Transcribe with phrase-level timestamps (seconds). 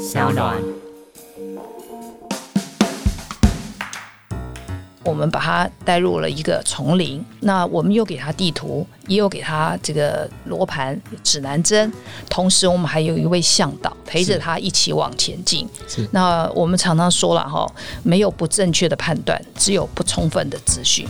[0.00, 0.56] 小暖。
[5.04, 11.92] 我们把它带入了一个丛林，那我们又给他地图，也有给他这个罗盘、指南针，
[12.30, 15.68] 同时我们还有一位向导陪着他一起往前进。
[15.86, 17.70] 是，那我们常常说了哈，
[18.02, 21.06] 没有不正确的判断，只有不充分的资讯。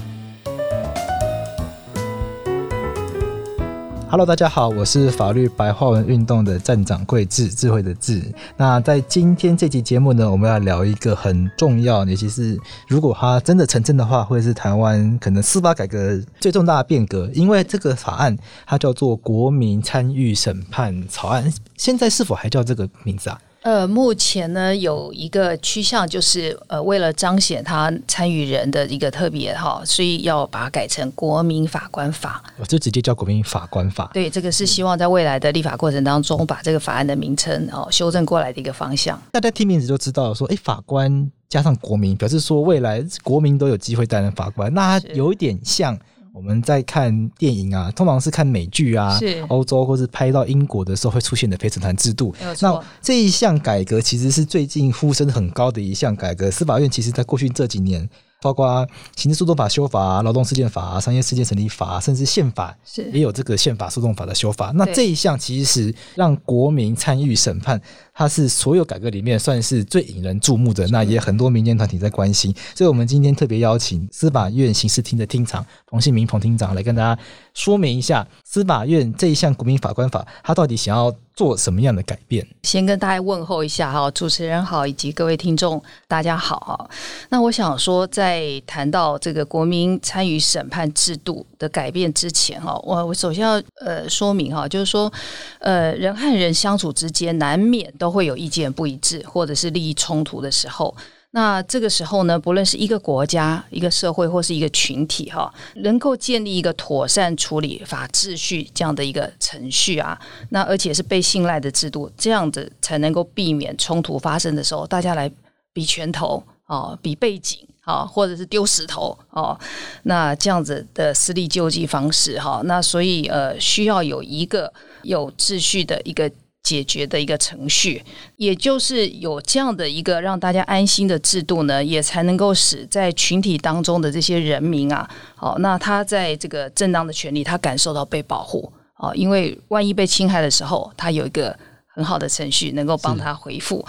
[4.10, 8.20] Hello，大家好，我是法律白话文运动的站长桂智，智慧的智。
[8.56, 17.30] 那在今天这期节目呢，我们要聊一个很重要，尤其是如果它真的成真的话，会是台湾可能司法改革最重大的变革。
[17.34, 23.40] 因为这个法案它叫做《国民参与审判草案》，现在是否还叫这个名字啊？
[23.62, 32.42] 呃，目前呢有一个趋向，就是呃，为了彰显他参与人的一个特别哈，所以要把它改成国民法官法。
[32.58, 34.10] 我就直接叫国民法官法。
[34.14, 39.20] 对，这个是希望在未来的立法过程当中，把这个法案的名称哦修正过来的一个方向。
[39.30, 45.98] 大家听名字就知道说，哎，法官加上国民，表示说未来国民都有机会担任法官，那它有一点像。
[46.40, 52.34] 我们在看电影啊，通常是看美剧啊，是欧洲或是拍到英国的时候会出现的陪审团制度。
[52.62, 56.50] 那这一项改革其实是最近呼声很高的一项改革。
[56.50, 58.08] 司法院其实在过去这几年，
[58.40, 62.74] 包括刑事诉讼法修法、劳动事件法、商业事件审理法，甚至宪法
[63.12, 64.72] 也有这个宪法诉讼法的修法。
[64.74, 67.78] 那这一项其实让国民参与审判。
[68.12, 77.20] 它是所有改革里面算是最引人注目的，那也很多民间团体在关心，所以我们今天特别邀请司法院刑事厅的厅长彭信明彭厅长来跟大家
[77.52, 82.46] 说明一下司法院这一项国民法官法，他到底想要做什么样的改变？
[82.62, 86.90] 先跟大家问候一下哈，主持人好，以及各位听众大家好哈。
[87.30, 95.12] 那我想说，在谈到这个国民参与审判制度的改变之前哈，我我首先要呃说明哈，就是说
[95.58, 100.94] 呃人和人相处之间难免都会有意见不一致，或者是利益冲突的时候，
[101.32, 115.30] 那这个时候呢，不论是一个国家、一个社会或是一个群体，哈，能够建立一个妥善处理法秩序这样的一个程序啊，那而且是被信赖的制度，这样子才能够避免冲突发生的时候，大家来
[115.72, 119.56] 比拳头啊，比背景啊，或者是丢石头哦，
[120.02, 124.72] 那这样子的私力救济方式哈，那所以呃，需要有一个
[125.04, 126.28] 有秩序的一个。
[126.62, 128.02] 解决的一个程序，
[128.36, 143.84] 也就是有这样的一个让大家安心的制度呢，也才能够使在群体当中的这些人民啊，好，那他在这个正当的权利，他感受到被保护啊，因为万一被侵害的时候，他有一个很好的程序能够帮他回复，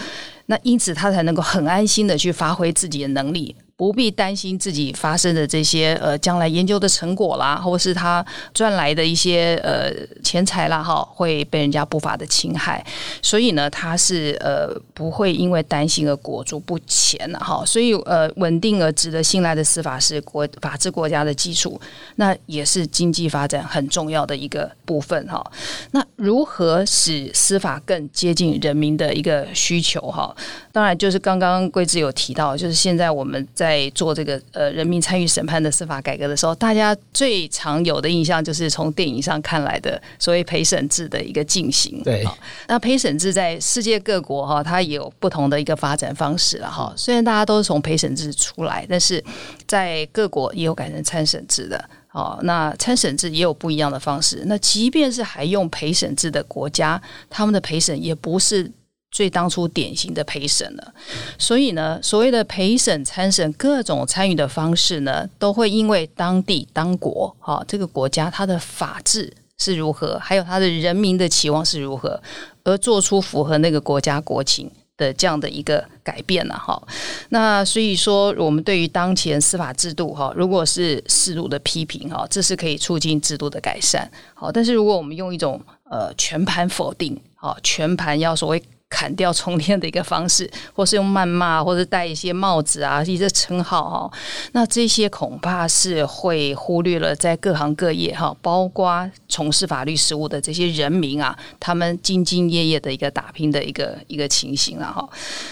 [0.47, 3.55] 那因此他才能够很安心的去发挥自己的能力。
[3.81, 12.85] 不必担心自己发生的这些呃将来研究的成果啦，或是他赚来的一些呃钱财啦哈，会被人家不法的侵害，
[13.23, 17.65] 所以呢，他是呃不会因为担心而裹足不前了哈。
[17.65, 21.81] 所以呃稳定而值得信赖的司法是国法治国家的基础，
[22.17, 25.43] 那也是经济发展很重要的一个部分哈。
[25.89, 30.35] 那如何使司法更接近人民的一个需求哈？
[30.71, 42.03] 当然就是刚刚贵智有提到，就是现在我们在在做这个呃人民参与审判的司法改革的时候，大家最常有的印象就是从电影上看来的所谓陪审制的一个进行。
[42.03, 42.27] 对，
[42.67, 46.93] 那陪审制在世界各国哈，它也有不同的一个发展方式了哈。
[46.97, 49.23] 虽然大家都是从陪审制出来，但是
[49.65, 51.89] 在各国也有改成参审制的。
[52.11, 54.43] 哦，那参审制也有不一样的方式。
[54.47, 58.69] 那即便是还用陪审制的国家，他们的陪审也不是。
[59.11, 60.93] 最当初典型的陪审了，
[61.37, 72.21] 所以呢，所谓的陪审、参审各种参与的方式呢，都会因为当地当国哈这个国家它的法治是如何，还有它的人民的期望是如何，
[72.63, 76.81] 而做出符合那个国家国情的这样的一个改变了哈。
[77.29, 84.09] 那所以说，我们对于当前司法制度哈，如果是适度的批评哈，这是可以促进制度的改善。
[84.33, 88.63] 好，但是如果我们用一种呃全盘否定，好，全盘要所谓。
[88.91, 94.17] 砍掉重练的一个方式， 或是用谩骂，或者戴一些帽子啊，一些称号哈，
[94.51, 105.09] 那这些恐怕是会忽略了在各行各业哈，包括从事法律事务的这些人民啊，他们兢兢业业的一个打拼的一个一个情形了哈。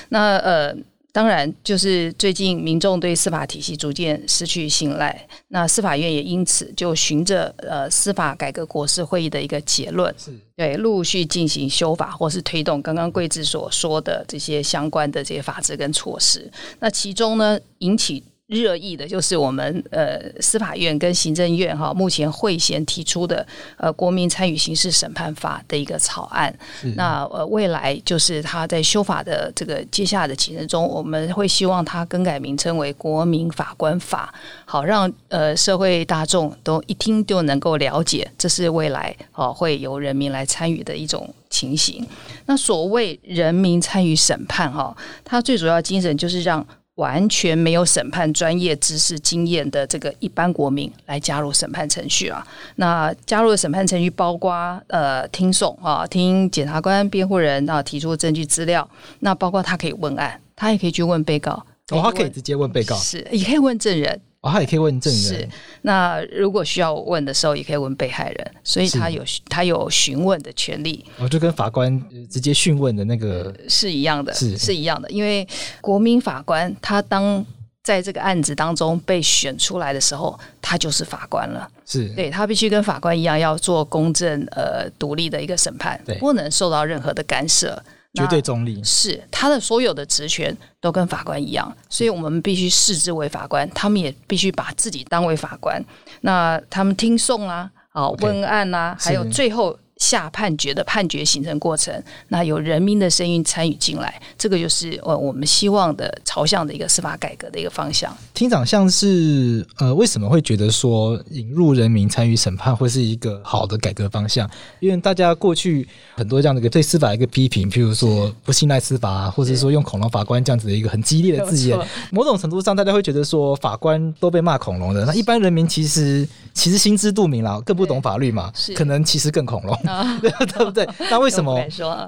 [0.10, 0.75] 那呃。
[1.12, 16.50] 当然，就是最近民众对司法体系逐渐失去信赖，那司法院也因此就循着呃司法改革国是会议的一个结论，是对陆续进行修法或是推动刚刚贵志所说的这些相关的这些法制跟措施。
[16.80, 23.46] 那其中呢，引起热议的就是我们呃司法院跟行政院哈目前会前提出的
[23.78, 26.51] 呃国民参与刑事审判法的一个草案。
[26.96, 34.34] 那呃未来就是他在修法的这个接下来的过程中，我们会希望他更改名称为国民法官法，
[34.66, 42.04] 好让呃社会大众都一听就能够了解，这是未来哦会由人民来参与的一种情形。
[42.48, 46.66] 那所谓人民参与审判哈，它最主要精神就是让。
[47.00, 54.51] 完全没有审判专业知识经验的这个一般国民来加入审判程序啊，那加入的审判程序包括
[54.88, 58.88] 呃听讼啊，听检察官、辩护人啊提出证据资料，
[59.22, 61.54] 那包括他可以问案，他也可以去问被告，
[61.92, 64.19] 哦，他可以直接问被告，是也可以问证人。
[64.42, 65.22] 哦，他也可以问证人。
[65.22, 65.50] 是，
[65.82, 71.04] 那如果需要问的时候，也可以问被害人，所以他有他有询问的权利。
[71.18, 75.10] 哦，就跟法官直接讯问的那个是一样的，是是一样的。
[75.10, 75.46] 因为
[75.82, 77.46] 国民法官他当
[77.84, 81.70] 在这个案子当中被选出来的时候，他就是法官了。
[81.86, 87.82] 是，对，他必须跟法官一样，要做公正呃独立的一个审判，不能受到任何的干涉。
[88.19, 95.83] 绝对中立，是他的所有的职权都跟法官一样，所以我们必须视之为法官，他们也必须把自己当为法官。
[96.21, 99.77] 那他们听讼啊，啊问案啊还有最后。
[100.00, 101.94] 下判决的判决形成过程，
[102.30, 108.16] 那有人民的声音参与进来，这个就是呃我们希望的朝向的一个司法改革的一个方向。
[108.34, 114.50] 厅长像是呃为什么会觉得说引入人民参与审判会是一个好的改革方向？
[114.80, 121.78] 因为大家过去很多这样的一个对司法一个批评，譬如说不信赖司法啊，或者说用恐龙法官这样子的一个很激烈的字眼，
[122.12, 129.78] 某种程度上大家会觉得说法官都被骂恐龙的，那一般人民其实其实心知肚明啦，更不懂法律嘛，可能其实更恐龙。
[130.22, 130.32] 对
[130.66, 130.88] 不对？
[131.10, 131.60] 那为什么？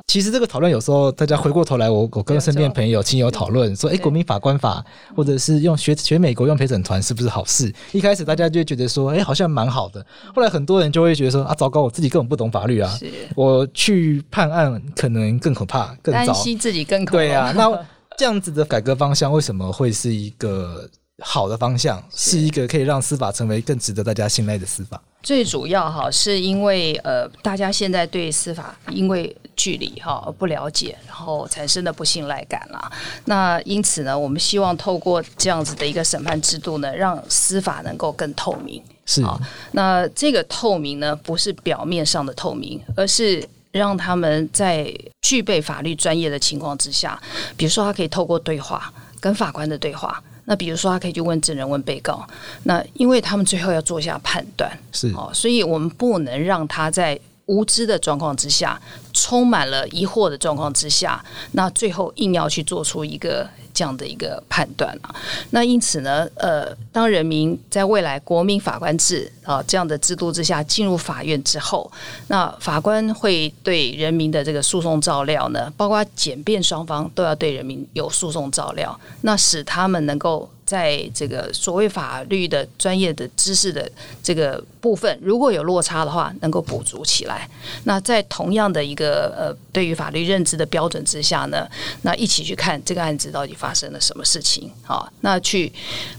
[0.08, 4.84] 其实这个讨论有时候，大家回过头来，我我跟身边朋友亲友讨论说，哎，国民法官法，
[5.16, 7.74] 或者是用学学美国用陪审团是不是好事？
[7.92, 10.06] 一开始大家就觉得说，哎，好像蛮好的。
[10.36, 12.92] 后来很多人就会觉得说，啊，糟糕，我自己根本不懂法律啊，
[13.36, 17.18] 我去判案可能更可怕，更糟，担心自己更可怕。
[17.18, 17.70] 对啊，那
[18.18, 20.88] 这样子的改革方向为什么会是一个
[21.24, 22.04] 好的方向？
[22.14, 25.02] 是一个可以让司法成为更值得大家信赖的司法？
[25.24, 32.92] 最主要哈，是因为呃，大家现在对司法因为距离哈而不了解，然后产生的不信赖感啦。
[33.26, 38.82] 那因此呢，我们希望透过这样子的一个审判制度呢，让司法能够更透明。
[39.06, 39.40] 是啊，
[39.74, 44.92] 那这个透明呢，不是表面上的透明，而是让他们在
[45.22, 47.22] 具备法律专业的情况之下，
[47.56, 50.22] 比如说他可以透过对话跟法官的对话。
[50.46, 52.26] 那比如说，他可以去问证人、问被告。
[52.64, 57.20] 那因为他们最后要做一下判断，是哦，所以我们不能让他在
[57.52, 58.80] 无知的状况之下，
[59.12, 61.22] 充满了疑惑的状况之下，
[61.52, 65.14] 那最后硬要去做出一个这样的一个判断啊。
[65.50, 71.92] 那因此呢，呃，当人民在未来国民法官制啊这样的制度之下进入法院之后，
[72.30, 80.50] 那法官会对人民的这个诉讼照料呢，包括检辩双方都要对人民有诉讼照料，那使他们能够。
[80.72, 83.92] 在这个所谓法律的专业的知识的
[84.24, 87.46] 这个部分，如果有落差的话，能够补足起来。
[87.84, 91.68] 那在同样的一个呃，对于法律认知的标准之下呢，
[92.04, 95.06] 那一起去看这个案子到底发生了什么事情啊？
[95.20, 95.70] 那去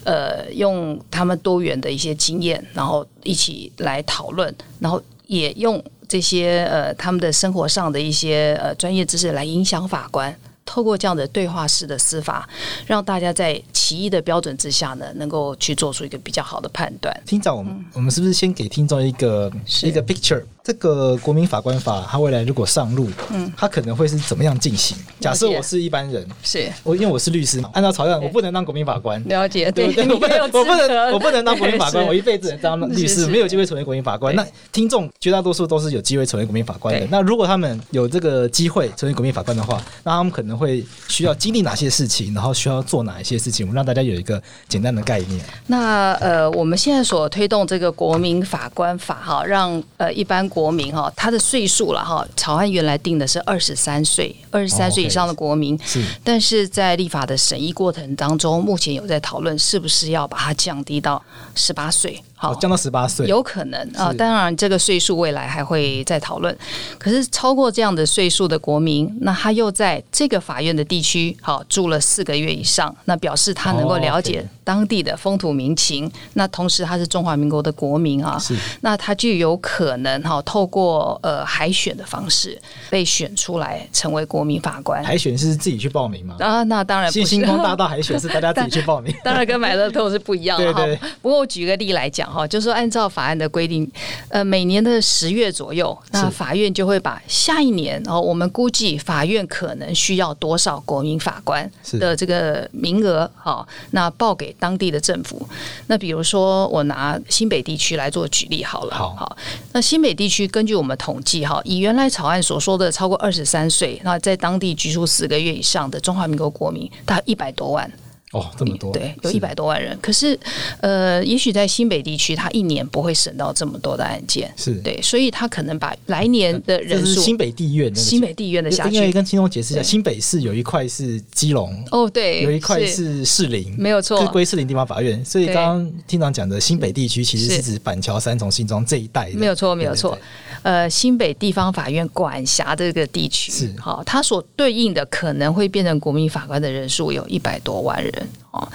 [0.05, 10.37] 呃，用他们多元的一些经验，然后一起来讨论，然后也用这些呃他们的生活上的一些呃专业知识来影响法官。
[10.73, 12.49] 透过这样的对话式的司法，
[12.87, 17.15] 让大家在其一的标准之下呢，能够去做出一个比较好的判断。
[17.27, 20.43] 厅长，我们、嗯、我们是不是先给听众一个一个 picture？
[20.65, 24.97] 这个国民法官法，它未来如果上路，嗯，它可能会是怎么样进行？
[25.19, 29.21] 假设我是一般人，是我因为我是律师嘛，按照草案，我不能当国民法官。
[29.25, 30.09] 了解，对不对？
[30.09, 34.33] 我不能，我不能，我不能当国民法官，我一辈子当律师，没有机会成为国民法官。
[34.37, 37.05] 那听众绝大多数都是有机会成为国民法官的。
[37.11, 40.62] 那如果他们有这个机会成为国民法官的话，那他们可能会
[41.09, 43.67] 需要经历哪些事情，然后需要做哪一些事情？
[43.67, 45.41] 我们让大家有一个简单的概念。
[45.69, 50.43] 那呃，我们现在所推动这个国民法官法，哈，让呃一般。
[50.53, 61.23] 国民哈，他的岁数了哈，草案原来定的是二十三岁，二十三岁以上的国民，是，但是在立法的审议过程当中，目前有在讨论是不是要把它降低到
[61.55, 62.23] 十八岁。
[62.43, 64.13] 好，降到十八岁，有可能啊。
[64.15, 66.53] 当然，这个岁数未来还会再讨论。
[66.99, 76.11] 可是超过这样的岁数的国民，那他又在这个法院的地区好住了四个月以上，那表示他能够了解当地的风土民情。
[76.33, 85.05] 那同时他是中华民国的国民啊，是那他就有可能哈透过呃海选的方式被选出来成为国民法官。
[85.05, 86.35] 海选是自己去报名吗？
[86.41, 87.25] 啊，那当然不是。
[87.25, 90.99] 星光大道海选是大家自己去报名， 当然跟买乐透是不一样的 对。
[91.21, 93.91] 不过我举个例来讲哈，就是说按照法案的规定，
[94.31, 105.47] 呃，每年的十月左右，那法院就会把下一年，哦我们估计法院可能需要多少国民法官的这个名额，好，那报给当地的政府。
[105.89, 109.37] 那比如说我拿新北地区来做举例好了，好，
[109.73, 117.91] 那新北地区根据我们统计哈，以原来草案所说的超过二十三岁，那在当地居住四个月以上的中华民国国民，大概一百多万。
[118.33, 119.97] 哦，这么多，对，有一百多万人。
[120.01, 120.39] 可是，
[120.81, 124.73] 呃，也许在新北地区，他一年不会审到这么多的案件，是。
[124.77, 135.23] 对，所以他可能把来年的人数，新北地院，新北地院的下去，因为跟听众解释一下，新北市有一块是基隆，哦，对，有一块是士林，没有错，归士林地方法院。
[135.25, 140.19] 所以刚刚厅长讲的新北地区，其实是指板桥、三重、新庄这一带，没有错，没有错。
[140.63, 148.29] 呃，新北地方法院管辖这个地区，是好，它所对应的可能会变成国民法官的人数有一百多万人。
[148.53, 148.69] 哦，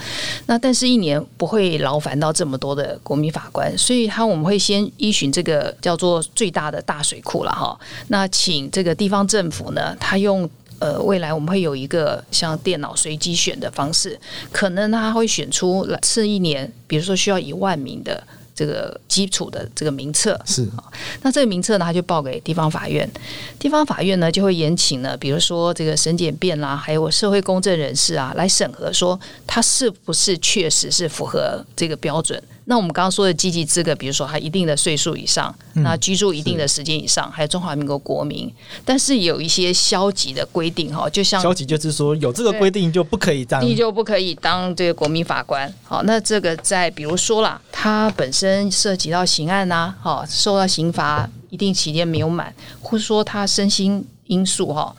[0.46, 7.78] 那但是，一年不会劳烦到这么多的国民法官，所以他我们会先依循这个叫做最大的大水库了哈。
[8.08, 14.18] 那请这个地方政府呢，他用呃未来我们会有一个像电脑随机选的方式，
[14.50, 18.22] 可能他会选出来次一年，比如说需要一万名的。
[18.58, 20.36] 这个基础的这个名册。
[20.44, 20.64] 是。
[20.76, 20.82] 啊，
[21.22, 23.08] 那这个名册呢，他就报给地方法院，
[23.56, 32.42] 地方法院呢就会延请呢，比如说这个审检辩啦，还有社会公正人士啊来审核，说他是不是确实是符合这个标准。
[32.70, 38.52] 那我们刚刚说的积极资格，比如说他一定的岁数以上，嗯、那居住一定的时间以上，还有中华民国国民，
[38.84, 45.72] 但是有一些消极的规定哈，就像消极就是说有这个规定就不可以当，你就不可以当这个国民法官。
[45.82, 54.94] 好，那这个在比如说啦，他本身涉及到刑案呐、啊，好，受到刑罚一定期间没有满，或者说他身心因素哈。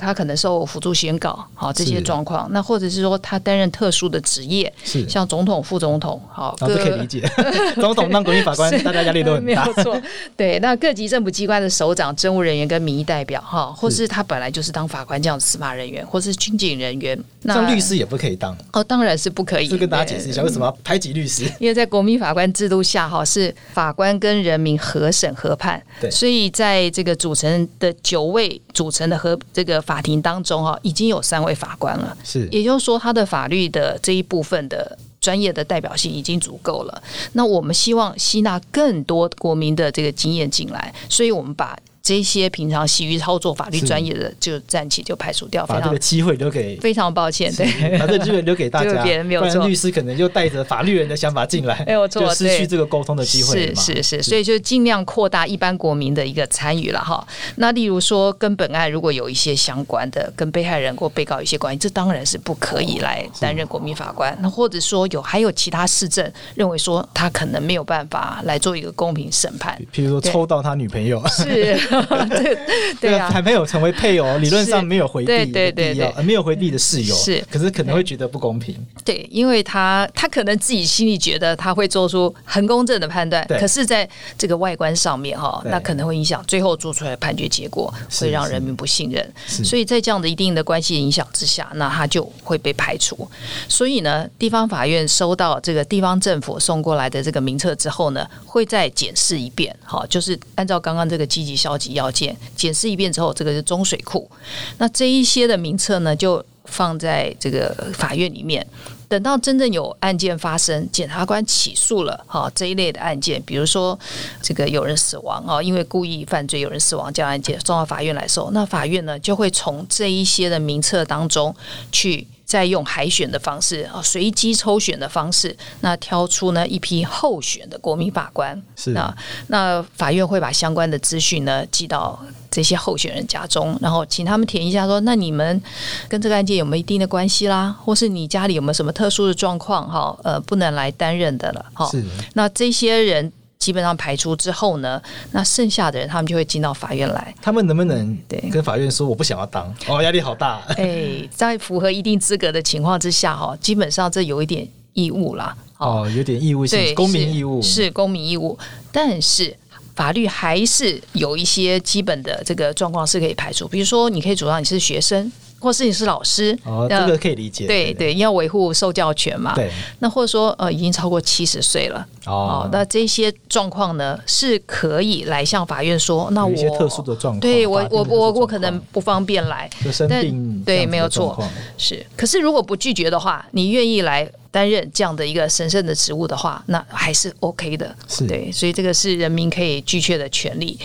[0.00, 7.22] 他可能受辅助宣告，好这些状况，那或者是说他担任特殊的职业，是像总统、副总统，好，这可以理解。
[7.76, 9.44] 总统当国民法官， 大家压力都很大。
[9.44, 10.00] 没有错，
[10.36, 18.56] 对，那各级政府机关的首长、政务人员跟民意代表，哈，或是他本来就是当法官这样的司法人员，或是军警人员，那律师也不可以当。
[18.72, 19.68] 哦，当然是不可以。
[19.68, 21.44] 就跟大家解释一下，为什么要排挤律师？
[21.60, 30.78] 因为在国民法官制度下，哈，是法官跟人民合审合判，对，所以在这个组成的九位组成的和这个法庭当中，哈。
[30.82, 37.02] 已经有三位法官了，是，也就是说，他的法律的这一部分的专业的代表性已经足够了。
[37.32, 41.76] 那我们希望吸纳更多国民的这个经验进来，所以我们把。
[42.02, 45.66] 这些平常习于操作法律专业的，就暂且就排除掉。
[45.66, 49.02] 把这个机会留给，非常抱歉，对，把这个机会留给大家。
[49.04, 53.74] 别人没有错，律师可能就带着法律人的想法进来，没有 错，就失去这个沟通的机会。
[53.74, 57.26] 是是是，所以就尽量扩大一般国民的一个参与了哈。
[57.56, 64.36] 那例如说，跟本案如果有一些相关的，跟被害人或被告有一些关系，这当然是不可以来担任国民法官。
[64.40, 69.80] 那或者说有还有其他市政，认为说他可能没有办法来做一个公平审判。
[69.92, 71.78] 譬如说抽到他女朋友，是
[72.30, 72.58] 这。
[73.00, 78.74] 对啊，还没有成为配偶，理论上没有回避对对对，没有回避的事由是，可是可能会觉得不公平。
[79.04, 89.32] 对，因为他他可能自己心里觉得他会做出很公正的判断，可是在这个外观上面哈，那可能会影响最后做出来的判决结果，会让人民不信任。
[89.46, 93.28] 所以在这样的一定的关系影响之下，那他就会被排除。
[93.68, 102.36] 所以呢，地方法院收到这个地方政府送过来的这个名册之后呢，会再检视一遍，哈，就是按照刚刚这个积极消极要件。
[102.54, 104.30] 检视一遍之后，这个是中水库。
[104.76, 108.64] 那这一些的名册呢，就放在这个法院里面。
[109.08, 113.98] 等到真正有案件发生，检察官起诉了哈这一类的案件，比如说
[114.40, 121.56] 这个有人死亡啊，因为故意犯罪有人死亡，这样案件送到法院来收，那法院呢就会从这一些的名册当中
[121.90, 122.26] 去。
[122.50, 128.60] 再用海选的方式啊，随机抽选的方式，那挑出呢一批候选的国民法官。
[128.74, 129.16] 是啊，
[129.46, 132.18] 那法院会把相关的资讯呢寄到
[132.50, 135.62] 这些候选人家中，然后请他们填一下说，说那你们
[136.08, 140.18] 跟这个案件有没有一定的关系啦，或是你家里有没有什么特殊的状况哈？
[140.24, 141.88] 呃，不能来担任的了哈。
[141.92, 142.04] 是，
[142.34, 143.32] 那这些人。
[143.70, 145.00] 基本上排除之后呢，
[145.30, 147.32] 那剩下的人他们就会进到法院来。
[147.40, 149.72] 他们能不能对跟法院说我不想要当？
[149.86, 150.60] 哦，压力好大。
[150.76, 155.56] 哎，在符合一定资格的情况之下哈，基本上这有一点义务啦。
[155.78, 158.58] 哦，有点义务性，公民义务是，是公民义务，
[158.90, 159.56] 但是
[159.94, 165.30] 法律还是有一些基本的这个状况是可以排除，比如说你可以主张你是学生。
[165.60, 167.66] 或是你是老师，哦，这个可以理解。
[167.66, 169.54] 对对，要维护受教权嘛。
[169.54, 169.70] 对。
[169.98, 181.38] 那或者说，呃，已经超过七十岁了，哦，那这些状况呢，是可以来向法院说，那我一些特殊的状况，对我我我我可能不方便来，就生病，对，没有错，
[181.76, 182.04] 是。
[182.16, 187.94] 可是如果不拒绝的话，你愿意来担任这样的一个神圣的职务的话，那还是 OK 的。
[188.08, 190.78] 是对，所以这个是人民可以拒绝的权利。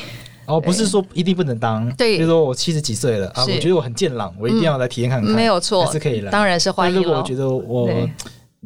[0.46, 6.96] 哦，不是说一定不能当，对，比如说我七十几岁了啊，我觉得我很健朗，我一定要来体验看看，没有错，还是可以来，当然是欢迎。
[6.96, 7.90] 如果我觉得我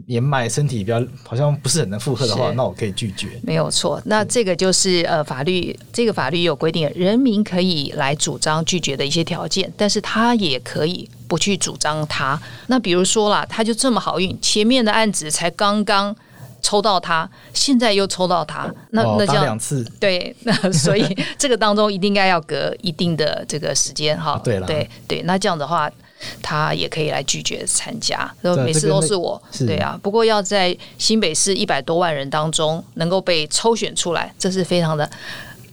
[0.05, 4.01] 年迈，身体比较好像不是很能负荷的话，那我可以拒绝，没有错。
[4.05, 12.39] 那这个就是呃，法律这个法律有规定，人民可以来主张拒绝的一些条件，但是他也可以不去主张他。
[12.67, 16.15] 那比如说啦，他就这么好运，前面的案子才刚刚。
[16.61, 24.39] 抽到他，现在又抽到他，那、哦、那这样两次，对，那所以 这个当中一定该要隔一定的这个时间哈。
[24.43, 25.89] 对了，对对，那这样的话，
[26.41, 29.99] 他也可以来拒绝参加，说每次都是我，是对啊。
[30.01, 35.09] 不过要在新北市一百多万人当中能够被抽选出来，这是非常的。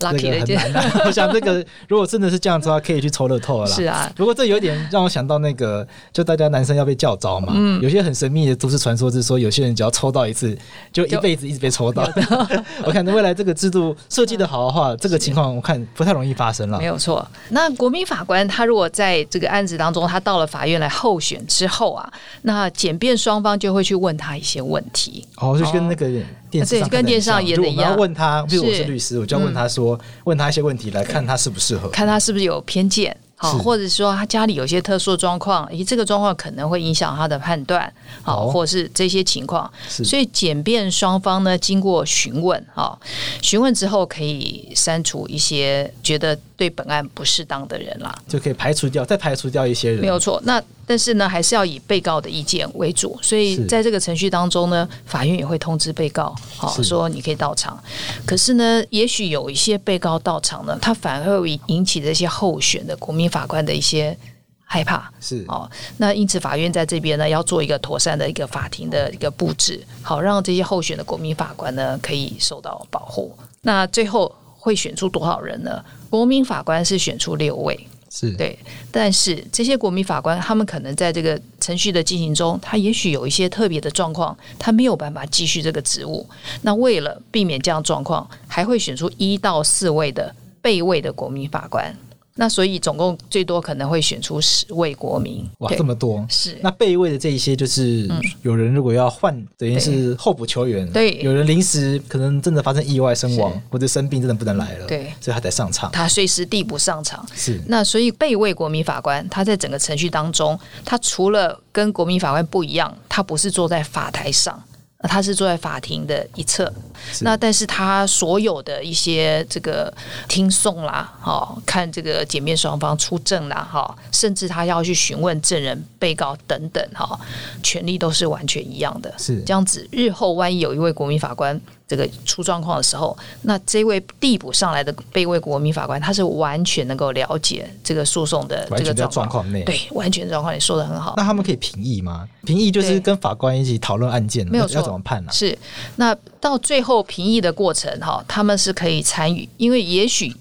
[0.00, 0.60] Lucky 的一件，
[1.04, 3.74] 我想这个如果真的是这样子的话，可以去抽乐透了啦。
[3.74, 7.52] 是啊，不过这有点让我想到那个，就大家男生要被叫招嘛。
[7.54, 10.56] 嗯，有些很神秘的都市传说，是说有些人只要抽到一次，
[10.92, 12.08] 就一辈子一直被抽到。
[12.84, 16.78] 我看未来这个制度设计的好的话，这个情况我看不太容易发生了。
[16.78, 17.26] 没有错。
[17.50, 22.10] 那国民法官他如果在这个案子当中，他到了法院来候选之后啊，
[22.42, 25.26] 那检辩双方就会去问他一些问题。
[25.36, 26.06] 哦，就跟那个。
[26.64, 27.90] 对，跟电视上演的一样。
[27.90, 33.16] 我要问他，比如我是律师，我就要问他说，问他一些问题，来看他适不适合，看他是不是有偏见。
[33.38, 39.70] 好，或者说他家里有些特殊的状况，咦，这个状况可能会影响他的判断，好，或是这些情况。
[39.88, 42.98] 所以检辩双方呢，经过询问，哈，
[43.42, 50.00] 询问之后可以删除一些觉得对本案不适当的人啦，就可以排除掉，再排除掉一些人。
[50.00, 50.40] 没有错。
[50.44, 53.18] 那但是呢，还是要以被告的意见为主。
[53.20, 57.78] 所以在这个程序当中呢，法院也会通知被告，好，说你可以到场。
[58.24, 64.16] 可是呢，也许有一些被告到场呢，他反而会引起这些候选的国民法官的一些
[64.64, 65.68] 害怕，是哦。
[65.98, 73.36] 那因此，法院在这边呢，要做一个妥善的一个法庭的一个布置，好让这些候选的国民法官呢可以受到保护。
[73.62, 75.84] 那最后会选出多少人呢？
[76.08, 78.58] 国民法官是选出六位，是对。
[78.90, 86.26] 但是这些国民法官，他们可能在这个程序的进行中，他也许有一些特别的状况，他没有办法继续这个职务。
[86.62, 91.94] 那为了避免这样状况，还会选出一到四位的备位的国民法官。
[92.36, 96.58] 那所以总共最多可能会选出十位国民，哇，这么多是。
[96.62, 98.08] 那备位的这一些，就是
[98.42, 107.26] 有人如果要换，等于是候补球员，对，有人临时可能真的发生意外身亡或者生病，真的不能来了，对，所以他得上场，他随时递补上场。
[107.34, 107.60] 是。
[107.66, 114.62] 那所以备位国民法官他在整个程序当中，他除了跟国民法官不一样，他不是坐在法台上。
[115.00, 116.72] 他是坐在法庭的一侧，
[117.20, 119.92] 那但是他所有的一些这个
[120.26, 127.18] 听送啦，哈，看这个检辩双方出证啦，哈，甚至他要去询问证人、被告等等，哈，
[127.62, 129.12] 权利都是完全一样的。
[129.18, 131.60] 是这样子，日后万一有一位国民法官。
[131.88, 141.14] 这个出状况的时候，那这位递补上来的被位国民法官，他是完全能够了解这个诉讼的这个状况内，对，完全状况你说的很好。
[141.16, 142.28] 那他们可以评议吗？
[142.44, 145.30] 评议就是跟法官一起讨论案件，没有要怎么判呢？
[145.32, 145.56] 是，
[145.96, 150.34] 那到最后评议的过程哈，他们是可以参与，因为也许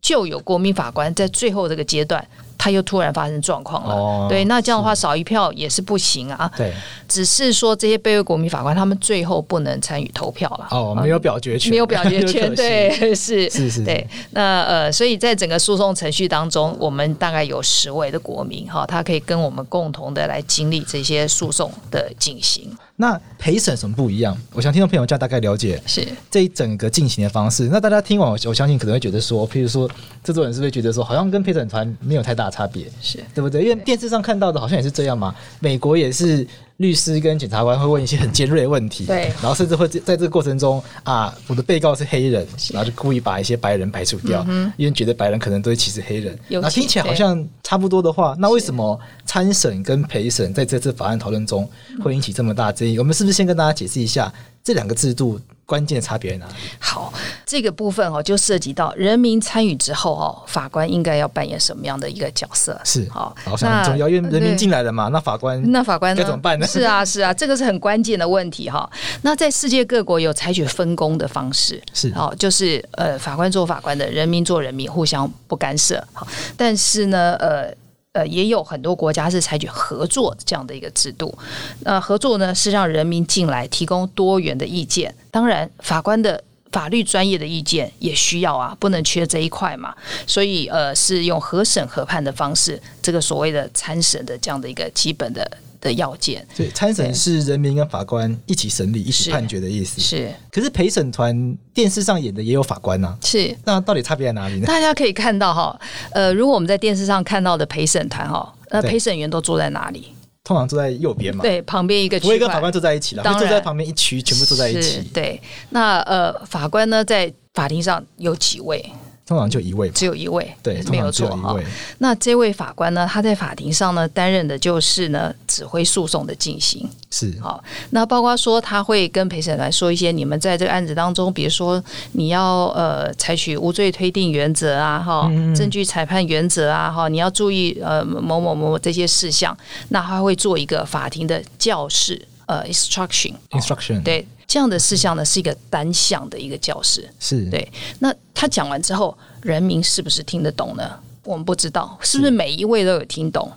[0.00, 2.26] 就有国民法官在最后这个阶段。
[2.58, 6.50] 他又突然发生状况了，哦、对，那这样的话少一票也是不行啊。
[6.56, 6.72] 对，
[7.08, 10.68] 只是说这些被位国民法官他们最后不能参与投票了。
[10.70, 14.06] 哦，没有表决权，没有表决权， 对，是是是，对。
[14.30, 22.70] 那呃，所以在整个诉讼程序当中，我们大概有十位的国民哈，他可以跟我们共同的来经历这些诉讼的进行。
[22.98, 24.34] 那陪审什么不一样？
[24.54, 27.68] 我想听众朋友这样大概了解是这一整个进行的方式。
[27.70, 29.86] 那大家听完，我相信可能会觉得说，譬如说
[30.24, 33.62] 制作人是不是觉得说，好像跟陪审团没有太大差别，是对不对？
[33.62, 35.34] 因为电视上看到的好像也是这样嘛。
[35.60, 36.46] 美国也是。
[36.78, 46.38] 律师跟检察官会问一些很尖锐的问题，对，然后甚至会在这个过程中啊，我的被告是黑人，然后就故意把一些白人排除掉，嗯、因为觉得白人可能都会歧视黑人。
[46.50, 51.66] 那听起来好像差不多的话，那为什么参审跟陪审在这次法案讨论中
[52.04, 52.98] 会引起这么大争议？
[52.98, 54.30] 我们是不是先跟大家解释一下
[54.62, 56.52] 这两个制度关键的差别在哪里？
[56.78, 57.12] 好，
[57.44, 62.80] 这个部分哦，就涉及到人民参与之后哦，法官应该要扮演什么样的一个角色？
[62.84, 66.66] 是好，好像很重要，因为人民进来了嘛，那法官那法官该怎么办呢？
[66.66, 68.88] 是啊，是啊，这个是很关键的问题哈。
[69.22, 76.02] 那在世界各国有采取分工的方式，是好，就是呃，法官做法官的，人民做人民，互相不干涉。
[76.12, 76.26] 好，
[76.56, 77.74] 但是呢，呃。
[78.16, 81.36] 呃，也有很多国家是采取合作这样的一个制度。
[81.80, 85.14] 那合作呢，是让人民进来提供多元的意见。
[85.30, 89.94] 当然，法官的法律专业的意见也需要啊，不能缺这一块嘛。
[90.26, 95.46] 所以，呃，是用合审合判的方式，这个所谓的参审的这样的一个基本的。
[95.86, 100.00] 的要件，对，参审是人民跟法官一起审理、一起判决的意思。
[100.00, 103.18] 是，可是陪审团电视上演的也有法官呐、啊。
[103.22, 104.66] 是，那到底差别在哪里呢？
[104.66, 105.78] 大家可以看到哈，
[106.10, 110.08] 呃，如果我们在电视上看到的陪审团哈，那陪审员都坐在哪里？
[110.42, 111.42] 通常坐在右边嘛。
[111.42, 115.00] 对，旁边一个区块，不会跟法官坐在一起了，会坐在旁边一区，全部坐在一起。
[115.14, 118.84] 对，那呃，法官呢，在法庭上有几位？
[119.26, 121.58] 通常就一位，只有一位，对，没有错哈。
[121.98, 126.88] 那这位法官呢，他在法庭上呢，担任的就是呢，指挥诉讼的进行。
[127.10, 139.56] 是好，那包括说他会跟陪审团说一些，你们在这个案子当中，比如说你要呃采取无罪推定原则啊，哈，证据裁判原则啊，哈，你要注意呃某某某某这些事项。
[139.88, 144.24] 那他会做一个法庭的教室，呃，instruction，instruction，对。
[144.48, 147.68] 这样的事项呢，是一个单向的一个教室，是对。
[147.98, 150.82] 那他讲完之后，人民是不是听得懂呢？
[151.24, 153.50] 我们不知道，是不是每一位都有听懂？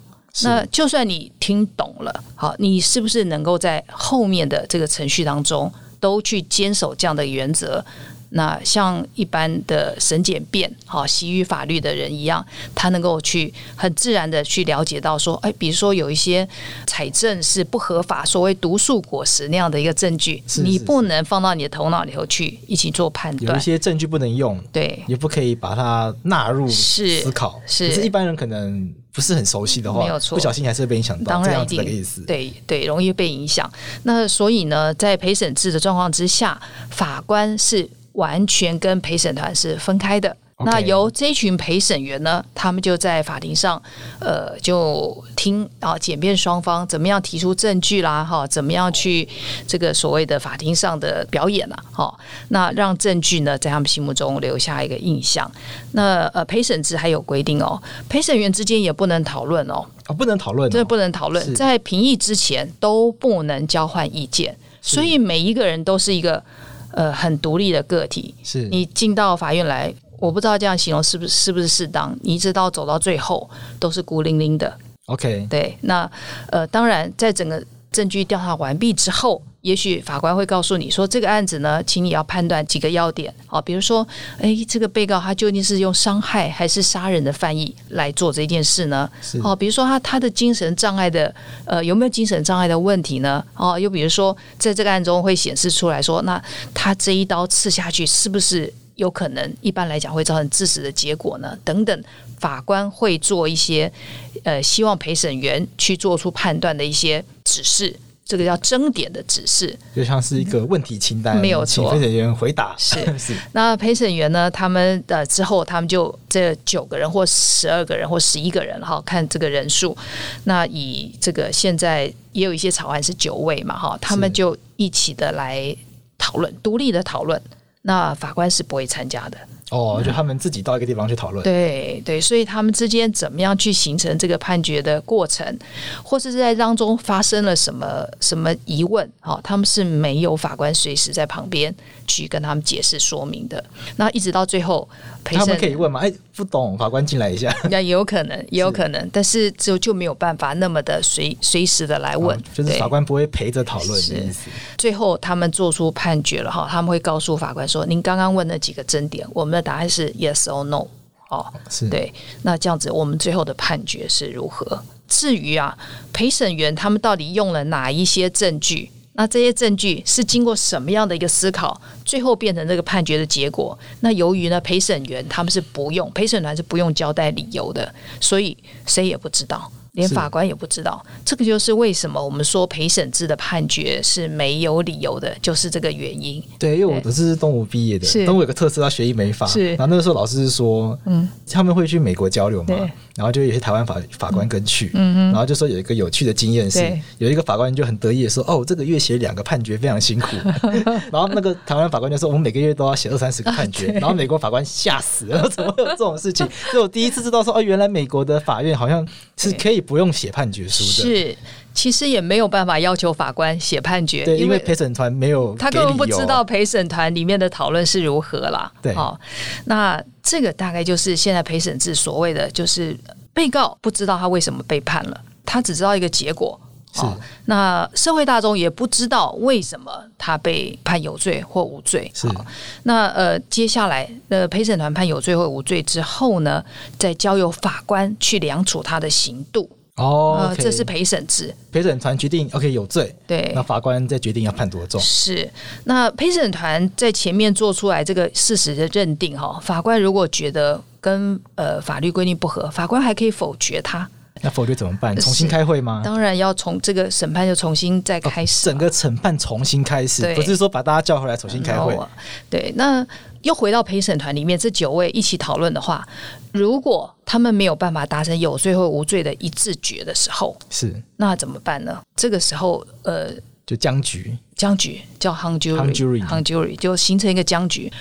[0.44, 7.84] 那就算你听懂了，好，你是不是能够在后面的这个程序当中都去坚守这样的原则？
[8.32, 16.48] 那像一般的审检辩，好，习于法律的人一样，他能够去很自然的去了解到说，哎，比如说有一些
[16.86, 23.54] 采证是不合法，所谓毒素果实那样的一个证据，是是是你不能放到你的头脑里头去一起做判断。
[23.54, 27.60] 有一些证据不能用，对，也不可以把它纳入思考。
[27.66, 31.32] 是，一般人可能不是很熟悉的话，没有错，不小心还是会被影响到。
[31.32, 32.22] 当然一定，这样子的意思。
[32.22, 33.68] 对对，容易被影响。
[34.04, 36.62] 那所以呢，在陪审制的状况之下，
[36.92, 37.90] 法官是。
[38.20, 40.36] 完全跟陪审团是分开的。
[40.66, 43.82] 那由这群陪审员呢，他们就在法庭上，
[44.20, 49.26] 呃，就听啊，检辩双方怎么样提出证据啦，哈，怎么样去
[49.66, 52.14] 这个所谓的法庭上的表演啦，哈，
[52.50, 55.50] 那让证据呢在他们心目中留下一个印象。
[55.94, 66.44] 那呃，陪审制还有规定哦，陪审员之间也不能讨论哦，哦，不能讨论，这不能讨论，在评议之前都不能交换意见，所以每一个人都是一个。
[66.92, 72.18] 呃，很独立的个体，是你进到法院来，我不知道这样形容是不是是不是适当？
[72.22, 73.50] 你一直到走到最后
[73.80, 74.78] 都是孤零零的。
[75.06, 76.10] OK，对，那
[76.50, 79.42] 呃，当然，在整个证据调查完毕之后。
[79.62, 84.08] 也许法官会告诉你说，这个案子呢，请你要判断几个要点啊，比如说，
[84.40, 89.10] 哎，这个被告他究竟是用伤害还是杀人的犯意来做这件事呢？
[89.44, 91.34] 哦，比如说他他的精神障碍的
[91.66, 93.44] 呃有没有精神障碍的问题呢？
[93.54, 96.42] 哦，又比如说在这个案中会显示出来说，那
[96.74, 101.58] 他这一刀刺下去是不是有可能一般来讲会造成致死的结果呢？
[101.66, 102.04] 等等，
[102.40, 103.92] 法官会做一些
[104.44, 107.94] 呃希望陪审员去做出判断的一些指示。
[108.30, 111.90] 这个叫争点的指示，就像是一个问题清单，没有错。
[111.90, 113.36] 请陪审员回答是 是。
[113.54, 114.52] 那陪审员呢？
[114.52, 119.98] 他们的之后，他们就这九个人或十二个人或十一个人哈，看这个人数。
[120.44, 125.76] 那以这个现在也有一些草案是九位嘛哈，他们就一起的来
[126.20, 127.42] 讨论，独立的讨论。
[127.82, 129.38] 那法官是不会参加的。
[129.72, 131.44] 哦，就他们自己到一个地方去讨论。
[131.44, 135.46] 对对，所以他们之间怎么样去形成这个判决的过程，
[136.04, 141.74] 或是在当中发生了什么什么疑问，好，他们是没有法官随时在旁边
[142.08, 143.64] 去跟他们解释说明的。
[143.98, 144.90] 那一直到最后，
[145.24, 146.00] 陪们可以问吗？
[146.00, 147.56] 哎，不懂，法官进来一下。
[147.70, 154.50] 那也有可能，也 有可能，但是就就没有办法那么的随随时的来问，就是法官不会陪着讨论的意思。
[154.80, 160.88] 最后他们做出判决了哈，他们会告诉法官说：“您刚刚问那几个争点，我们。”答案是 yes or no，
[161.30, 162.14] 哦，是对。
[162.44, 164.84] 那这样子，我们最后的判决是如何？
[165.08, 165.78] 至于啊，
[166.14, 168.92] 陪审员他们到底用了哪一些证据？
[169.14, 173.78] 那这些证据是经过什么样的一个思考，最后变成这个判决的结果？
[174.00, 179.70] 那由于呢，陪审员他们是不用，陪审团是不用交代理由的，所以谁也不知道。
[179.94, 186.42] 连法官也不知道，这个就是为什么我们说陪审制的判决是没有理由的，就是这个原因。
[186.60, 189.48] 对，因为我不是东吴毕业的，东吴有个特色，要学医美法。
[189.48, 192.76] 是，然后那个时候老师是说，嗯，他们会去美国交流嘛，
[193.16, 200.28] 然后就有些台湾法法官跟去，嗯，然后就说有一个有趣的经验是，有一个法官就很得意的说，哦，这个月写两个判决非常辛苦，
[201.12, 206.48] 然后那个台湾法官就说，我们每个月都要写二三十个判决， 然后美国法官吓死了，怎么会有这种事情？
[206.70, 209.04] 所以我第一次知道说，哦，原来美国的法院好像
[209.36, 209.80] 是可以。
[209.90, 211.38] 不用写判决书的，是
[211.74, 218.72] 其实也没有办法要求法官写判决，对，因为陪审团没有，他根本不知道陪审团里面的讨论是如何啦。
[218.84, 219.20] 对，好，
[219.66, 222.96] 那这个大概就是现在陪审制所谓的，就是
[223.34, 226.60] 被告不知道他为什么被判了，他只知道一个结果。
[226.92, 227.02] 是，
[227.46, 232.12] 那社会大众也不知道为什么他被判有罪或无罪。
[232.16, 232.28] 是，
[232.82, 236.64] 那呃，接下来呃，陪审团判有罪或无罪之后呢，
[236.98, 239.70] 再交由法官去量处他的刑度。
[240.00, 245.00] 哦、okay 呃，这是陪审制，陪审团决定 OK 有罪，对，那法官再决定要判多重。
[245.02, 245.50] 是，
[245.84, 254.08] 那陪审团在前面做出来这个事实的认定哈，法官如果觉得跟呃法律规定不合，法官还可以否决他。
[254.42, 255.14] 那否决怎么办？
[255.18, 256.02] 重新开会吗？
[256.02, 261.94] 当然要从这个审判就重新再开始，哦，整个审判重新开始，不是说把大家叫回来重新开会。
[262.50, 263.06] 对，那
[263.44, 266.08] 又回到陪审团里面这九位一起讨论的话，
[266.52, 272.02] 如果他们没有办法达成有罪或无罪的一致决的时候，是那怎么办呢？
[272.16, 273.32] 这个时候，呃，
[273.66, 277.92] 就僵局，僵局叫 hung jury，hung jury，hung jury 就形成一个僵局。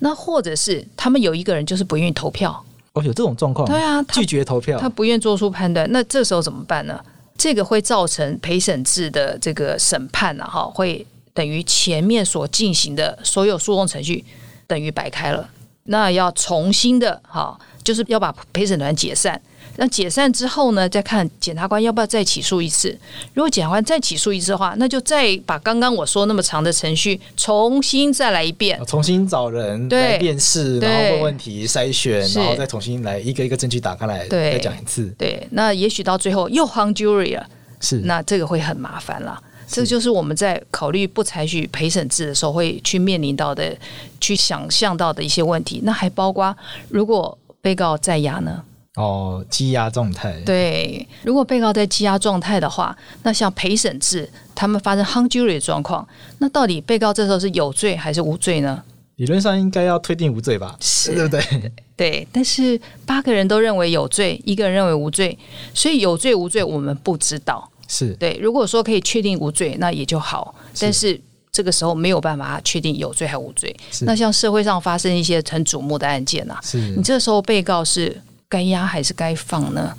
[0.00, 2.64] 那或者是他们有一个人就是不愿意投票。
[2.94, 3.68] 哦，有这种状况？
[3.68, 6.98] 对啊，拒绝投票，他不愿做出判断，那这时候怎么办呢？
[7.36, 14.24] 这个会造成陪审制的这个审判啊，哈，会等于前面所进行的所有诉讼程序
[14.68, 15.48] 等于白开了，
[15.84, 19.40] 那要重新的哈，就是要把陪审团解散。
[19.80, 22.90] 那解散之后呢，再看检察官要不要再起诉一次。
[23.32, 35.06] 如果检察官再起诉一次的话，那就再把刚刚我说那么长的程序重新再来一遍，重新找人来辨识，然后问问题筛选，然后再重新来一个一个证据打开来再讲一次。
[35.16, 37.46] 对，那也许到最后又 hung jury 了，
[37.80, 37.98] 是。
[37.98, 39.40] 那这个会很麻烦了。
[39.68, 43.76] 这就是我们在考虑不采取陪审制的时候会去面临到的、
[44.20, 45.80] 去想象到的一些问题。
[45.84, 46.56] 那还包括
[46.88, 48.64] 如果被告在押呢？
[48.94, 50.40] 哦，羁押状态。
[50.44, 56.06] 对，如果被告在羁押状态的话，那像陪审制，他们发生 hung jury 的状况，
[56.38, 58.82] 那到底被告这时候是有罪还是无罪呢？
[59.16, 60.76] 理论上应该要推定无罪吧？
[60.80, 61.72] 是，对不对？
[61.96, 65.36] 对，但是八个人都认为有罪，一个人认为无罪，
[65.74, 67.70] 所以有罪无罪我们不知道。
[67.88, 70.54] 是对，如果说可以确定无罪，那也就好。
[70.78, 71.20] 但是
[71.50, 73.76] 这个时候没有办法确定有罪还无罪。
[74.02, 78.22] 那像社会上发生一些很瞩目的案件啊，是你这时候被告是。
[78.50, 79.94] 该押还是该放呢？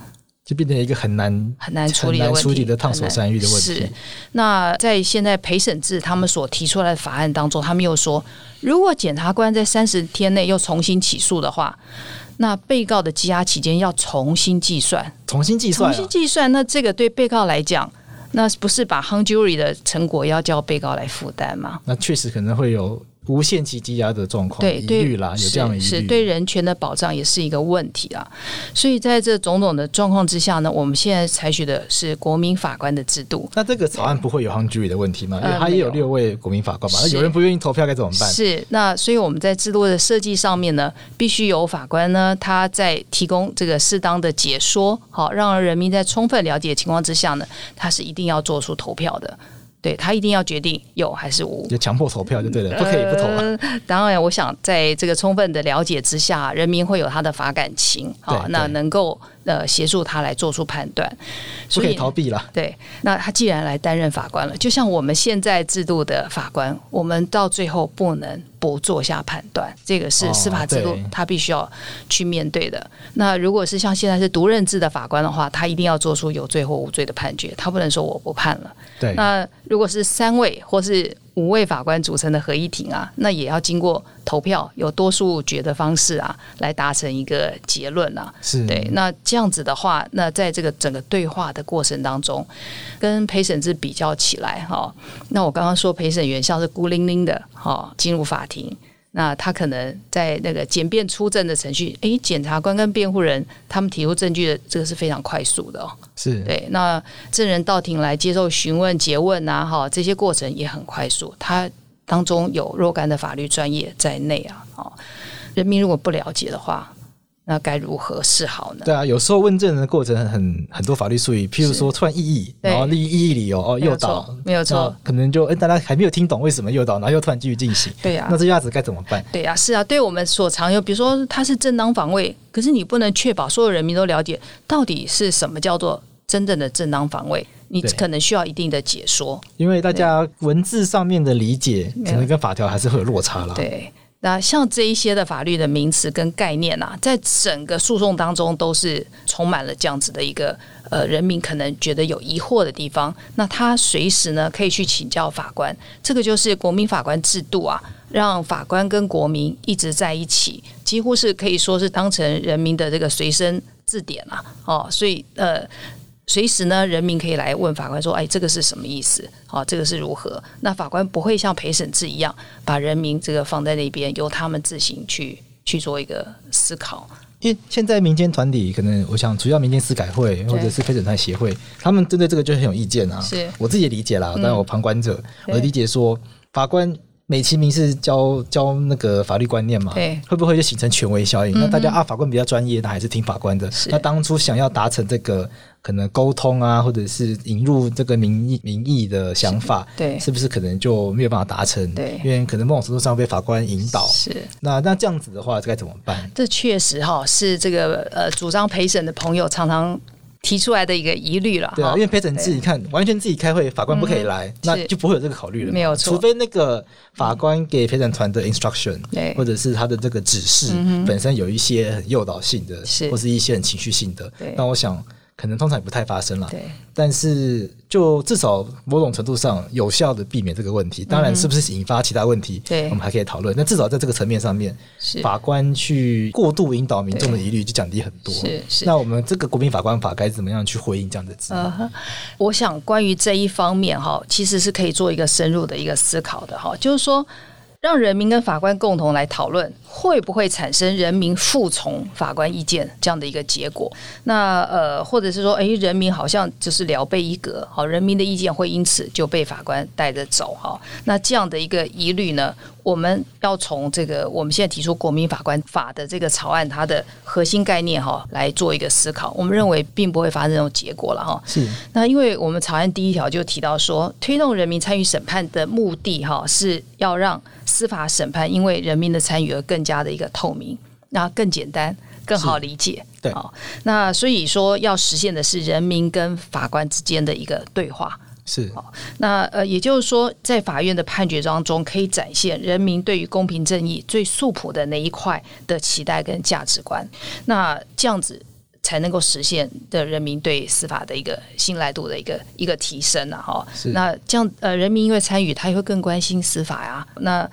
[0.50, 3.76] 就变成一个很难很难处理的问题，处理的烫手山芋的问题。
[3.76, 3.90] 是。
[4.32, 8.26] 那在现在陪审制他们所提出来的法案当中，他们又说，
[8.62, 11.78] 如果检察官在三十天内又重新起诉的话，
[12.38, 16.52] 那被告的羁押期间要重新计算，重新计算，重新计算。
[16.52, 17.88] 那这个对被告来讲，
[18.32, 21.80] 那不是把 hung jury 的成果要叫被告来负担吗？
[21.86, 23.00] 那确实可能会有。
[23.30, 28.28] 无限期羁押的状况，对，对，疑虑啦，有这样的疑虑，是对人权的保障也是一个问题啊。
[28.74, 33.48] 所以在这种种的状况之下呢，我们现在采取的是国民法官的制度。
[33.54, 35.40] 那这个草案不会有 hung jury 的问题吗？
[35.44, 37.00] 因为他也有六位国民法官嘛。
[37.04, 38.28] 那有人不愿意投票该怎么办？
[38.28, 49.38] 是那，所以我们在制度的设计上面呢，必须有法官呢，他在提供这个适当的解说，好，让人民在充分了解的情况之下呢，他是一定要做出投票的。
[49.82, 53.38] 对，他一定要决定有还是无，就强迫投票就对了，不可以不投啊。
[53.38, 59.20] 呃，当然，我想在这个充分的了解之下，人民会有他的法感情啊，那能够。
[59.46, 61.10] 呃，协助他来做出判断，
[61.74, 62.46] 不可以逃避了。
[62.54, 71.70] 对，那他既然来担任法官了，就像我们现在制度的法官，我们到最后不能不做下判断，这个是司法制度他必须要
[72.10, 72.80] 去面对的。
[72.80, 78.72] 哦、那如果是像现在是独任制的法官的话，他一定要做出有罪或无罪的判决，他不能说我不判了。
[79.00, 81.16] 对，那如果是三位或是。
[81.36, 88.34] 五位法官组成的合议庭啊，那也要经过投票，有多数决的方式啊，来达成一个结论啊。
[88.42, 88.86] 是对。
[88.92, 92.46] 那这样子的话，那在这个整个对话的过程当中，
[93.00, 94.94] 跟陪审制比较起来哈，
[95.30, 98.76] 那我刚刚说陪审员像是孤零零的哈进入法庭。
[99.12, 105.90] 那他可能在那个简便出证的程序，哎，检察官跟辩护人他们提出证据的这个是非常快速的哦。
[106.16, 106.68] 是对。
[106.70, 111.34] 那证人到庭来接受询问、诘问啊，哈，这些过程也很快速。
[111.40, 111.68] 他
[112.06, 114.94] 当中有若干的法律专业在内啊，哦，
[115.56, 116.94] 人民如果不了解的话，
[117.50, 118.84] 那该如何是好呢？
[118.86, 127.92] 对啊，有时候问证的过程很很多法律术语，譬如说突然异议，然后立异议理由哦，诱导没有错，可能就哎大家还没有听懂为什么诱导，然后又突然继续进行。
[128.04, 129.26] 对呀、啊，那这下子该怎么办？
[129.32, 143.56] 对呀、啊，是啊，对我们所常有，比如说他是正当防卫，可是你不能确保所有人民都了解到底是什么叫做真正的正当防卫，你可能需要一定的解说，因为大家文字上面的理解可能跟法条还是会有落差了。
[143.56, 143.92] 对。
[144.22, 150.58] 那像这一些的法律的名词跟概念啊，在整个诉讼当中都是充满了这样子的一个
[150.90, 153.16] 呃，人民可能觉得有疑惑的地方。
[153.36, 164.44] 那他随时呢可以去请教法官，这个就是国民法官制度啊，让法官跟国民一直在一起，几乎是可以说是当成人民的这个随身字典啊。
[164.66, 165.66] 哦，所以呃。
[166.30, 169.28] 随时呢，人民可以来问法官说：“哎，这个是什么意思？
[169.48, 177.10] 好、哦，这个是如何？”那法官不会像陪审制一样，把人民这个放在那边，由他们自行去去做一个思考。
[177.40, 183.20] 因为现在民间团体可能，我想主要民间司改会或者是陪审团协会，他们针对这个就很有意见啊。
[183.22, 186.16] 是我自己也理解啦，当然我旁观者，嗯、我理解说
[186.54, 186.96] 法官。
[187.32, 191.56] 美其名是教教那个法律观念嘛，对，会不会就形成权威效应？
[191.56, 193.70] 嗯、那大家啊，法官比较专业，那还是听法官的。
[193.90, 195.48] 那当初想要达成这个
[195.80, 201.88] 可能沟通啊，或者是引入这个民意民意的想法，对，是不是可能就没有办法达成？
[201.94, 204.08] 对，因为可能某种程度上被法官引导。
[204.08, 206.28] 是，那那这样子的话，该怎么办？
[206.34, 210.02] 这确实哈，是这个呃，主张陪审的朋友常常。
[210.42, 216.14] 提出来的一个疑虑了，对啊，因为陪审自己看完全自己开会，法官不可以来，嗯、那就不会有这个考虑了，没有错。
[216.14, 220.74] 除非那个法官给陪审团的 instruction，对，或者是他的这个指示
[221.06, 223.10] 本身有一些很诱导性的，是。
[223.10, 225.04] 或是一些很情绪性的，对，那我想。
[225.40, 226.66] 可能通常也不太发生了，对。
[226.94, 231.06] 但是就至少某种程度上有效的避免这个问题。
[231.06, 233.56] 当然，是不是引发其他问题，对，我们还可以讨论。
[233.56, 238.34] 那至少在这个层面上面，是法官去过度引导民众的疑虑就降低很多。
[238.34, 238.86] 是是。
[238.86, 241.56] 那我们这个国民法官法该怎么样去回应这样的质疑？
[241.56, 241.92] 呃，
[242.38, 247.26] 我想关于这一方面哈，其实是可以做一个深入的一个思考的哈，就是说。
[247.82, 253.90] 让人民跟法官共同来讨论，会不会产生人民服从法官意见这样的一个结果？
[254.26, 260.78] 那呃，或者是说，哎，人民好像就是聊备一格，好，人民的意见会因此就被法官带着走，哈。
[261.06, 262.54] 那这样的一个疑虑呢，
[262.90, 269.32] 我们要从这个我们现在提出国民法官法的这个草案，它的核心概念哈来做一个思考。
[269.38, 271.42] 我们认为并不会发生这种结果了，哈。
[271.46, 271.68] 是。
[271.94, 277.42] 那因为我们草案第一条就提到说，推动人民参与审判的目的，哈，是要让。
[277.66, 280.76] 司法审判因为人民的参与而更加的一个透明，
[281.10, 283.06] 那更简单、更好理解。
[283.22, 288.20] 对，好，那所以说要实现的是人民跟法官之间的一个对话。
[288.50, 297.08] 是，好，那呃，也就是说，在法院的判决当中，可以展现人民对于公平正义最素朴的那一块的期待跟价值观。
[297.46, 298.42] 那这样子。
[298.82, 307.48] 才能够实现的人民对司法的一个信赖度的一个一个提升啊，哈，那这样呃，人民因为参与，他也会更关心司法呀，那。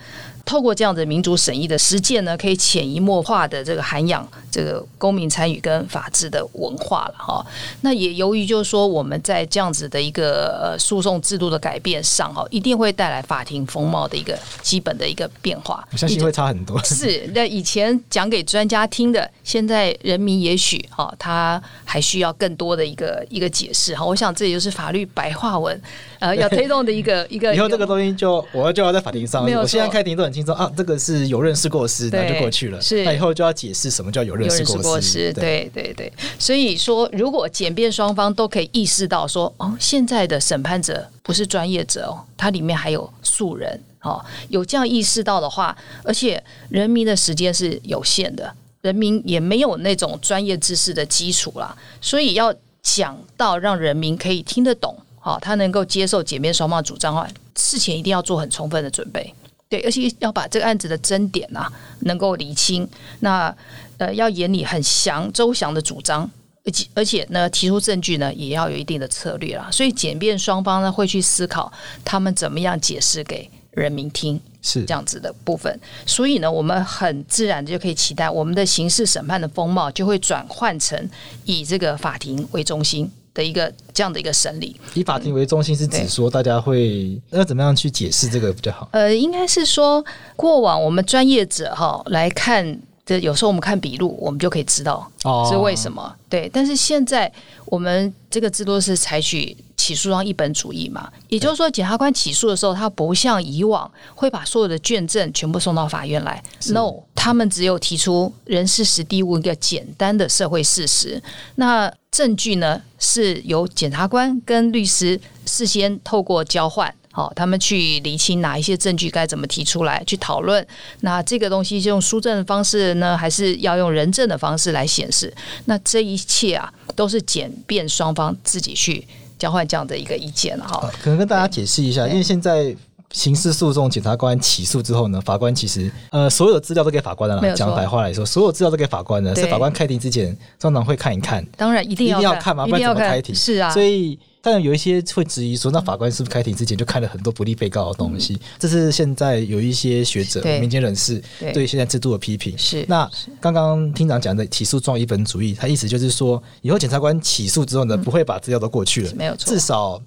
[0.46, 7.44] 透过这样的民主审议的实践呢，可以潜移默化的这个涵养这个公民参与跟法治的文化了哈。
[7.80, 15.84] 那也由于就是说我们在这样子的一个呃诉讼制度的改变上哈，一定会带来法庭风貌的一个基本的一个变化。
[15.90, 16.80] 我相信会差很多。
[16.84, 24.04] 是，那以前讲给专家听的，现在人民也许哈他还需要更多的一个一个解释哈。
[24.04, 25.82] 我想这也就是法律白话文
[26.20, 27.52] 呃要推动的一个一个。
[27.56, 30.35] 以后这个东西就我就要在法庭上，我现在开庭都很。
[30.36, 32.78] 听说啊，这个是有认识过失，那就过去了。
[32.78, 34.82] 是，那以后就要解释什么叫有认识过失。
[34.82, 59.32] 过失对对对，所以说，如果检辩双方都可以意识到说，哦，现在的审判者不是专业者哦，它里面还有素人哦，有这样意识到的话，而且人民的时间是有限的，人民也没有那种专业知识的基础啦，所以要讲到让人民可以听得懂，好，他能够接受检辩双方主张的话，事前一定要做很充分的准备。
[59.68, 62.88] 对，而且要把这个案子的争点呐、啊，能够理清。
[63.20, 63.54] 那
[63.98, 66.30] 呃，要严理很详周详的主张，
[66.64, 69.68] 而且而且呢，提出证据呢，也要有一定的策略啦。
[69.72, 71.72] 所以检辩双方呢，会去思考
[72.04, 75.80] 他们怎么样解释给人民听，是这样子的部分。
[76.06, 81.10] 所以呢，我们很自然的就可以期待，我们的刑事审判的风貌就会转换成
[81.44, 83.10] 以这个法庭为中心。
[83.36, 88.88] 的一个这样的一个审理，以法庭为中心是指说大家会要怎么样去解释这个比较好？
[88.92, 90.02] 呃，应该是说
[90.34, 95.06] 过往我们专业者哈来看，这有时候我们看笔录，我们就可以知道
[95.50, 96.02] 是为什么。
[96.02, 97.30] 哦、对，但是现在
[97.66, 106.94] 我们这个制度是采取起诉状一本主义嘛，也就是说，检察官起诉的时候，他不像以往会把所有的卷证全部送到法院来，no。
[107.14, 111.20] 他们只有提出人事实地物一个简单的社会事实，
[111.56, 116.90] 那证据呢是由检察官跟律师事先透过交换。
[117.12, 120.66] 好，他们去厘清哪一些证据该怎么提出来去讨论。
[121.00, 125.30] 那这个东西是用书证的方式呢，还是要用人证的方式来显示？
[125.66, 129.06] 那这一切啊，都是检辩双方自己去
[129.38, 132.74] 交换这样的一个意见哈、可能跟大家解释一下，因为现在
[133.12, 137.54] 刑事诉讼检察官起诉之后呢，法官其实呃所有的资料都给法官了。
[137.54, 141.44] 讲白话来说，所有资料都给法官了，在法官开庭之前通常会看一看。
[141.56, 143.34] 当然一定要一定要看嘛，不然怎么开庭？
[143.34, 144.18] 是啊，所以。
[144.42, 148.34] 但有一些会质疑说，那法官是不是开庭之前就看了很多不利被告的东西？
[148.34, 151.20] 嗯、这是现在有一些学者、民间人士
[151.52, 152.56] 对现在制度的批评。
[152.56, 160.00] 是那刚刚厅长讲的起诉状一本主义，他意思就是说，以后检察官起诉之后呢，不会把资料都过去了，没有错，至少。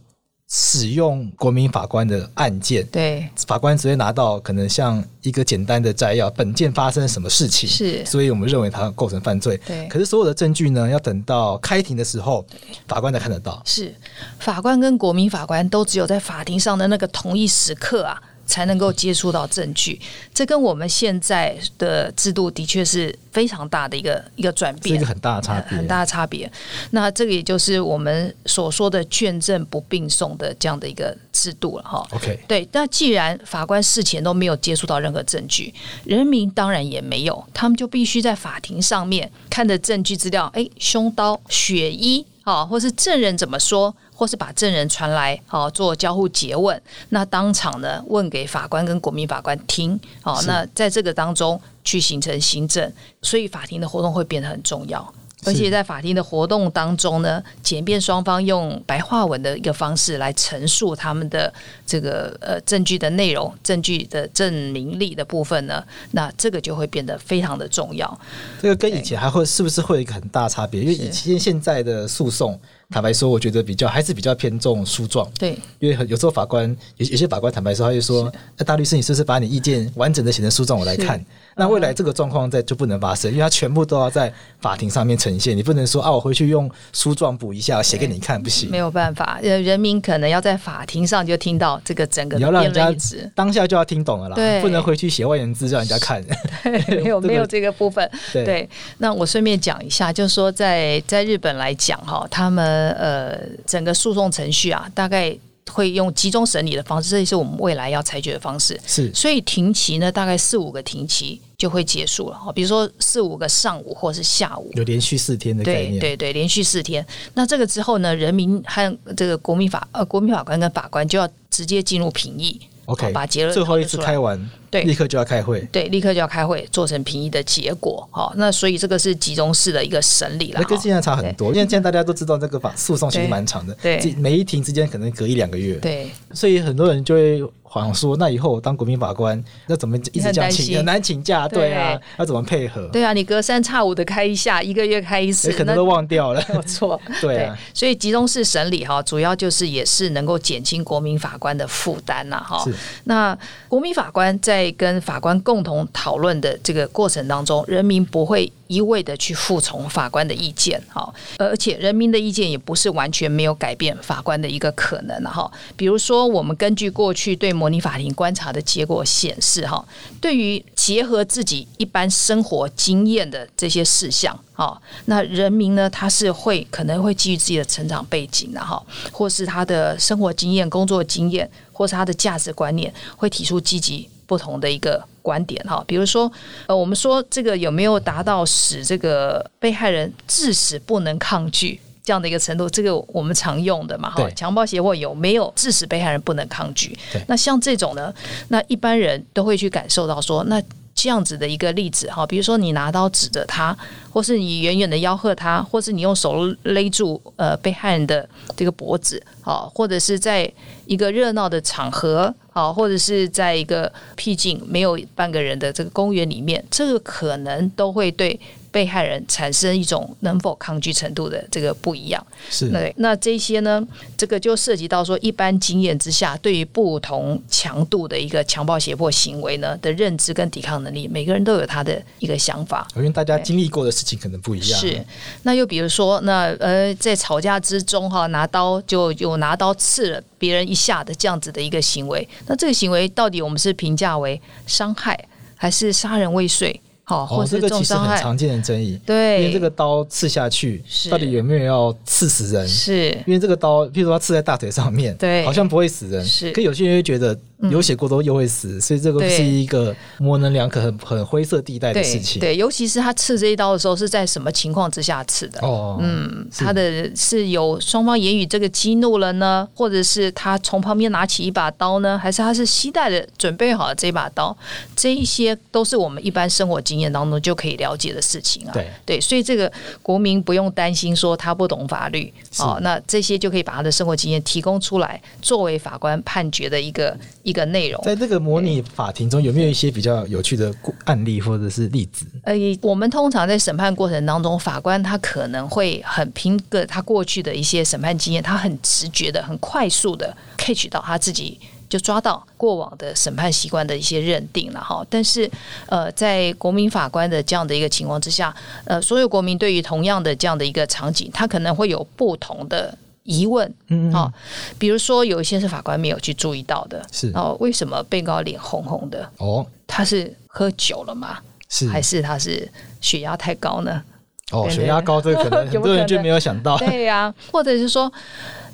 [0.51, 9.59] 使用国民法官的案件，对法官只会拿到可能像一个简单的摘要，本件发生什么事情，是，所以我们认为它构成犯罪。
[9.65, 12.43] 对，可是所有的证据呢，要等到开庭的时候，
[12.87, 13.61] 法官才看得到。
[13.63, 13.93] 是，
[14.39, 18.19] 法官跟国民法官都只有在法庭上的那个同一时刻啊。
[18.49, 20.01] 才能够接触到证据，
[20.33, 26.51] 这跟我们现在的制度的确是非常大的一个一个转变，是一个很大的差别，很大的差别。
[26.89, 32.05] 那这个也就是我们所说的卷证不并送的这样的一个制度了哈。
[32.11, 32.67] OK，对。
[32.71, 35.71] 那既然法官事前都没有接触到任何证据，
[36.03, 43.95] 人民当然也没有，他们就必须在法庭上面看着证据资料，哎，凶刀、血衣，啊，或是证人怎么说。
[44.19, 52.91] 或是把证人传来，好做交互诘问，那当场呢问给法官跟国民法官听，好，那在这个当中去形成行政，
[53.21, 55.13] 所以法庭的活动会变得很重要。
[55.45, 61.53] 而且在法庭的活动当中呢，检辩双方用白话文的一个方式来陈述他们的
[61.85, 68.19] 这个呃证据的内容、证据的证明力的部分呢，那这个就会变得非常的重要。
[68.61, 70.81] 这个跟以前还会是不是会有一个很大差别？
[70.81, 72.59] 因为以前现在的诉讼。
[72.91, 75.29] 坦白说，我觉得比较还是比较偏重诉状。
[75.37, 81.23] 对，因为有时候法官有有些法官坦白说，他就说：“那大律师，你是不是把你意见完整的写成诉状，我来看？”
[81.59, 85.55] 那未来这个状况在就不能发生，因为它全部都要在法庭上面呈现。
[85.55, 88.71] 你不能说啊，我回去用书状补一下，写给你看，不行。
[88.71, 92.37] 没有办法，人民可能要在法庭上就听到这个整个。
[92.37, 92.91] 你要让人家
[93.35, 96.23] 当下就要听懂了啦，对，不能回去写万言字让人家看。
[96.63, 98.09] 对，没有 没有这个部分。
[98.31, 98.67] 对，
[98.99, 102.79] 那我顺便讲一下，就是说在在日本来讲哈，他们。
[102.99, 105.35] 呃，整个诉讼程序啊，大概
[105.71, 108.79] 会用集中审理的方式，这也是我们未来要裁决的方式。
[108.85, 112.35] 是，所以庭期呢，大概四五个庭期就会结束了。
[112.37, 115.99] 哈，比如说四五个上午或是下午，有连续四天的概念。
[115.99, 117.05] 对对对，连续四天。
[117.35, 122.59] 那这个之后呢，人民和这个国民法呃国民法官跟法官就要直接进入评议。
[122.85, 124.49] OK，把结论最后一次开完。
[124.69, 125.61] 对，立刻就要开会。
[125.71, 128.07] 对，立刻就要开会，做成评议的结果。
[128.11, 130.59] 好，那所以这个是集中式的一个审理了。
[130.61, 133.75] 那跟现在差很多，因为现在大家都知道，这个法诉讼其实蛮长的。
[133.81, 135.75] 对，每一庭之间可能隔一两个月。
[135.75, 141.47] 对，所以很多人就会好像说，那以后当国民法官，那怎么一直这样请很难请假？
[141.47, 142.87] 对啊，要怎么配合？
[142.91, 146.43] 对啊，你隔三差五的开一下，一个月开一次，可能都忘掉了。
[146.49, 147.57] 没有错， 对啊。
[147.73, 152.63] 所以集中式审理哈，主要就是也是能够减轻国民法官的负担呐哈。
[152.63, 152.73] 是。
[153.03, 155.29] 那国民法官在在跟法官。
[155.39, 165.49] 共同讨论的这个过程当中，人民不会一味的去服从法官的意见，哈，而且人民的意见也不是完全没有改变法官的一个可能，哈。
[165.77, 169.83] 比如说，我们根据过去对模拟法庭观察的结果显示，哈，
[170.19, 184.09] 对于结合自己一般生活经验的这些事项，哈，那人民呢，他是会可能会基于自己的成长背景，哈，或是他的生活经验、工作经验，或是他的价值观念，会提出积极。
[184.29, 186.31] 不同的一个观点哈，比如说，
[186.67, 192.69] 呃，我们说这个有没有达到使这个被害人致使不能抗拒这样的一个程度？
[192.69, 196.95] 这个我们常用的嘛哈，强暴胁迫有没有致使被害人不能抗拒？
[197.25, 198.13] 那像这种呢，
[198.49, 200.61] 那一般人都会去感受到说，那
[201.01, 203.73] 这样子的一个例子哈，比如说你拿刀指着他，
[204.11, 208.27] 或是你远远的吆喝他，或是你用手勒住呃被害人的
[208.57, 210.51] 这个脖子，好，或者是在
[210.85, 212.35] 一个热闹的场合。
[212.51, 218.37] 好，或者是在一个僻静没有半个人的这个公园里面，这个可能都会对
[218.71, 222.25] 被害人产生一种能否抗拒程度的这个不一样。
[222.49, 223.85] 是，对，那这些呢，
[224.17, 232.87] 这个就涉及到说，一般经验之下，对于不同强度的一个强暴胁迫行为呢的认知跟抵抗能力，每个人都有他的一个想法。
[232.95, 234.79] 因为大家经历过的事情可能不一样。
[234.79, 235.03] 是，
[235.43, 242.27] 那又比如说，那呃，在吵架之中哈，拿刀就有拿刀刺了别人一下的这样子的一个行为。
[242.47, 245.17] 那这个行为到底我们是评价为伤害
[245.55, 246.79] 还是杀人未遂？
[247.25, 248.99] 好，这个其实很常见的争议。
[249.05, 252.67] 对，因为这个刀刺下去，到底有没有要刺死人？
[252.67, 256.23] 是，因为这个刀，譬如说它刺在大腿上面，对，好像不会死人。
[256.23, 262.39] 是，可有些人会觉得流血过多又会死，嗯，所以这个是一个模棱两可、很很灰色地带的事情。
[262.39, 265.59] 对，对，尤其是他刺这一刀的时候是在什么情况之下刺的？
[265.61, 274.55] 哦，嗯，他的是有双方言语这个激怒了呢，或者是他从旁边拿起一把刀呢，还是他是携带的准备好了这把刀？
[274.95, 279.71] 这一些都是我们一般生活经验当中就可以了解的事情啊，对对，所以这个
[280.01, 288.01] 国民不用担心说他不懂法律哦，那这些就可以把他的生活经验提供出来，作为法官判决的一个一个内容。
[288.03, 290.73] 在这个模拟法庭中，有没有一些比较有趣的
[291.05, 292.25] 案例或者是例子？
[292.43, 301.59] 呃，我们通常在审判过程当中，法官他可能会很凭个他过去的一些审判经验，他很直觉的、很快速的 catch 到他自己。
[301.89, 305.49] 就抓到过往的审判习惯的一些认定了哈，但是
[305.87, 314.31] 呃，在国民法官的这样的一个情况之下，呃，所有国民对于同样的这样的一个场景，他可能会有不同的疑问，嗯，嗯，
[314.77, 317.31] 比如说有一些是法官没有去注意到的，是。
[317.33, 319.27] 哦，为什么被告脸红红的？
[319.37, 321.39] 哦，他是喝酒了吗？
[321.69, 321.87] 是。
[321.89, 322.71] 还是他是
[323.01, 324.03] 血压太高呢？
[324.51, 328.11] 哦，血压高这个可能 很多人就没有想到，对呀、啊，或者是说。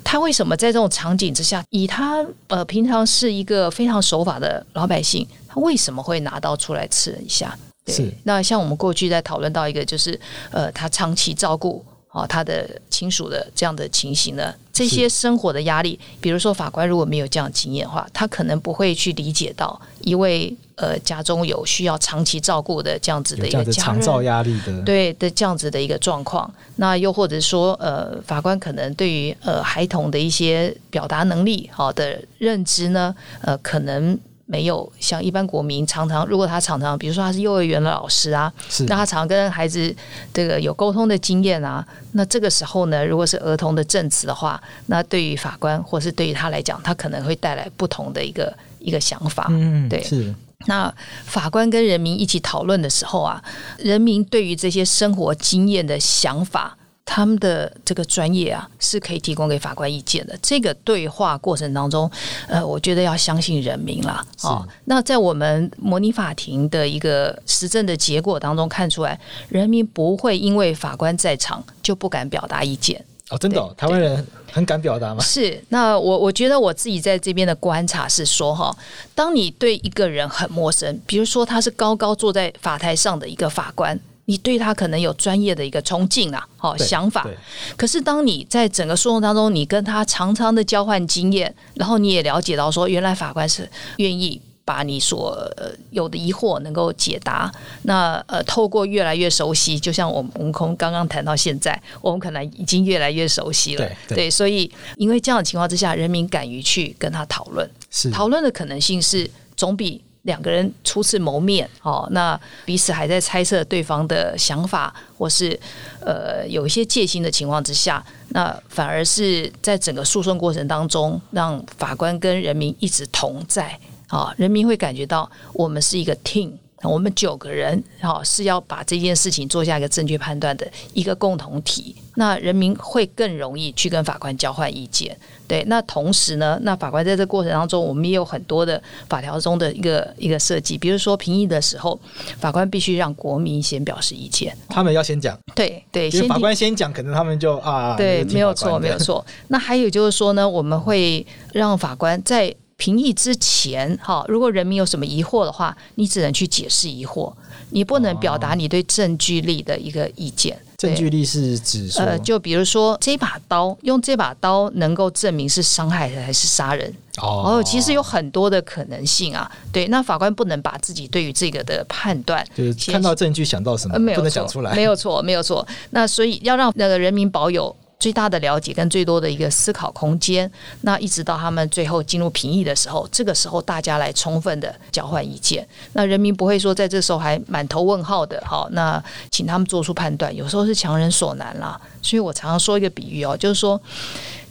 [0.06, 7.58] 他为什么在这种场景之下，以他呃平常是一个非常守法的老百姓，他为什么会拿刀出来刺人一下？
[7.84, 8.14] 对，是。
[8.22, 10.18] 那像我们过去在讨论到一个，就是
[10.52, 11.84] 呃，他长期照顾
[12.16, 20.56] 哦他的亲属的这样的情形呢，这些生活的压力，比如说法官如果没有这样经验的话，他可能不会去理解到一位。
[20.76, 26.52] 呃，家中有需要长期照顾的这样子的一个家人，长照压力的，对的这样子的一个状况。
[26.74, 39.94] 那又或者说，呃，法官可能对于呃孩童的一些表达能力好的认知呢，呃，可能没有像一般国民常常，如果他常常，比如说他是幼儿园的老师啊，是那他常跟孩子
[40.32, 49.46] 这个有沟通的经验啊，那这个时候呢，如果是儿童的证词的话，那对于法官或是对于他来讲，他可能会带来不同的一个一个想法。
[49.50, 50.32] 嗯，对，是。
[50.66, 50.92] 那
[51.24, 53.42] 法官跟人民一起讨论的时候啊，
[53.78, 56.76] 人民对于这些生活经验的想法，
[57.06, 60.36] 他们的这个专业啊，是可以提供给法官意见的。
[60.42, 62.10] 这个对话过程当中，
[62.48, 64.22] 呃，我觉得要相信人民啦。
[64.42, 73.02] 哦，那在我们模拟法庭的一个实证的结果当中看出来，人民不会因为法官在场就不敢表达意见。
[73.30, 75.20] 哦，真的哦，台湾人很敢表达吗？
[75.22, 78.76] 是，那我我觉得我自己在这边的观察是说哈，
[79.14, 87.26] 当你对一个人很陌生，比如说他是高高坐在法台上的一个法官，你对他可能有专业的一个崇敬啊，好想法。
[87.76, 94.40] 可是当你在整个诉讼当中，你跟他常常的交换经验，然后你也了解到说，原来法官是愿意。
[94.66, 95.48] 把你所
[95.90, 97.48] 有的疑惑能够解答，
[97.82, 103.86] 那呃，透过越来越熟悉，就像我们我们刚刚谈到现在，我们可能已经越来越熟悉了。
[103.86, 115.58] 对，对，对，所以因为这样的情况之下，人民敢于去跟他讨论，是讨论的可能性是总比两个人初次谋面哦，那彼此还在猜测对方的想法，或是
[116.00, 123.78] 呃有一些戒心的情况之下，那反而是在整个诉讼过程当中，让法官跟人民一直同在。
[124.08, 126.52] 啊，人民会感觉到我们是一个 team，
[126.82, 131.96] 我们九个人，哈，是要把这件事情做下一个正确判断的一个共同体。
[132.18, 135.16] 那人民会更容易去跟法官交换意见。
[135.48, 141.98] 对，那同时呢，那法官在这过程当中，我们也有很多的法条中的一个一个设计，比如说评议的时候，
[142.38, 145.38] 法官必须让国民先表示意见，他们要先讲。
[145.54, 149.24] 对对，因为法官先讲，可能他们就啊，对，没有错，没有错。
[149.48, 152.54] 那还有就是说呢，我们会让法官在。
[152.76, 157.32] 评议之前，哈，如果人民有什么疑惑的话，你只能去解释疑惑，
[157.70, 160.56] 你不能表达你对证据力的一个意见。
[160.76, 166.94] 证据力是指说，呃，就比如说这把刀，用这把刀能够证明是伤害还是杀人？
[167.16, 169.50] 哦，其实有很多的可能性啊。
[169.72, 175.66] 对，那法官不能把自己对于这个的判断，就是看到证据想到什么，呃、没有不能讲出来，没有错，没有错。
[175.90, 177.74] 那所以要让那个人民保有。
[177.98, 180.50] 最大的了解跟最多的一个思考空间，
[180.82, 191.80] 那一直到他们最后进入评议的时候，这个时候大家来充分的交换意见，那人民不会说在这时候还满头问号的，好，那请他们做出判断，有时候是强人所难啦。
[192.02, 193.80] 所以我常常说一个比喻哦，就是说，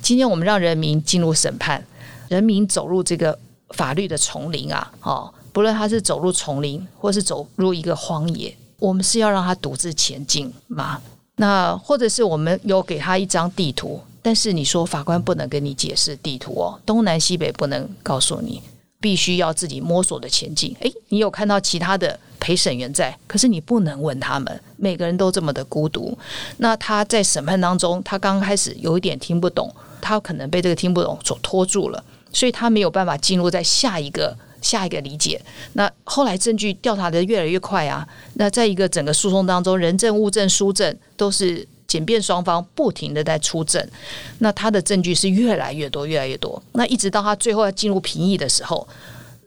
[0.02, 1.86] 今天我们让人民进入审判，
[2.28, 3.38] 人民走入这个
[3.70, 11.00] 法律的丛林啊，哦，不论他是走入丛林，或是走入一个荒野，我们是要让他独自前进吗？
[11.38, 18.62] 那或者是我们有给他一张地图，但是你说法官不能跟你解释地图哦，东南西北不能告诉你，
[19.00, 20.76] 必须要自己摸索的前进。
[20.80, 26.18] 诶，你有看到其他的陪审员在，可是你不能问他们，每个人都这么的孤独。
[26.58, 29.70] 那他在审判当中，他刚开始有一点听不懂，
[30.02, 34.38] 他可能被这个听不懂所拖住了，所以他没有办法进入在下一个。
[34.62, 35.42] 下一个理解，
[35.74, 38.08] 那后来证据调查的越来越快啊。
[38.36, 43.86] 那在一个整个诉讼当中，人证、物证、书证都是检辩双方不停的在出证，
[44.40, 46.62] 那他的证据是越来越多、越来越多。
[46.74, 48.88] 那一直到他最后要进入评议的时候，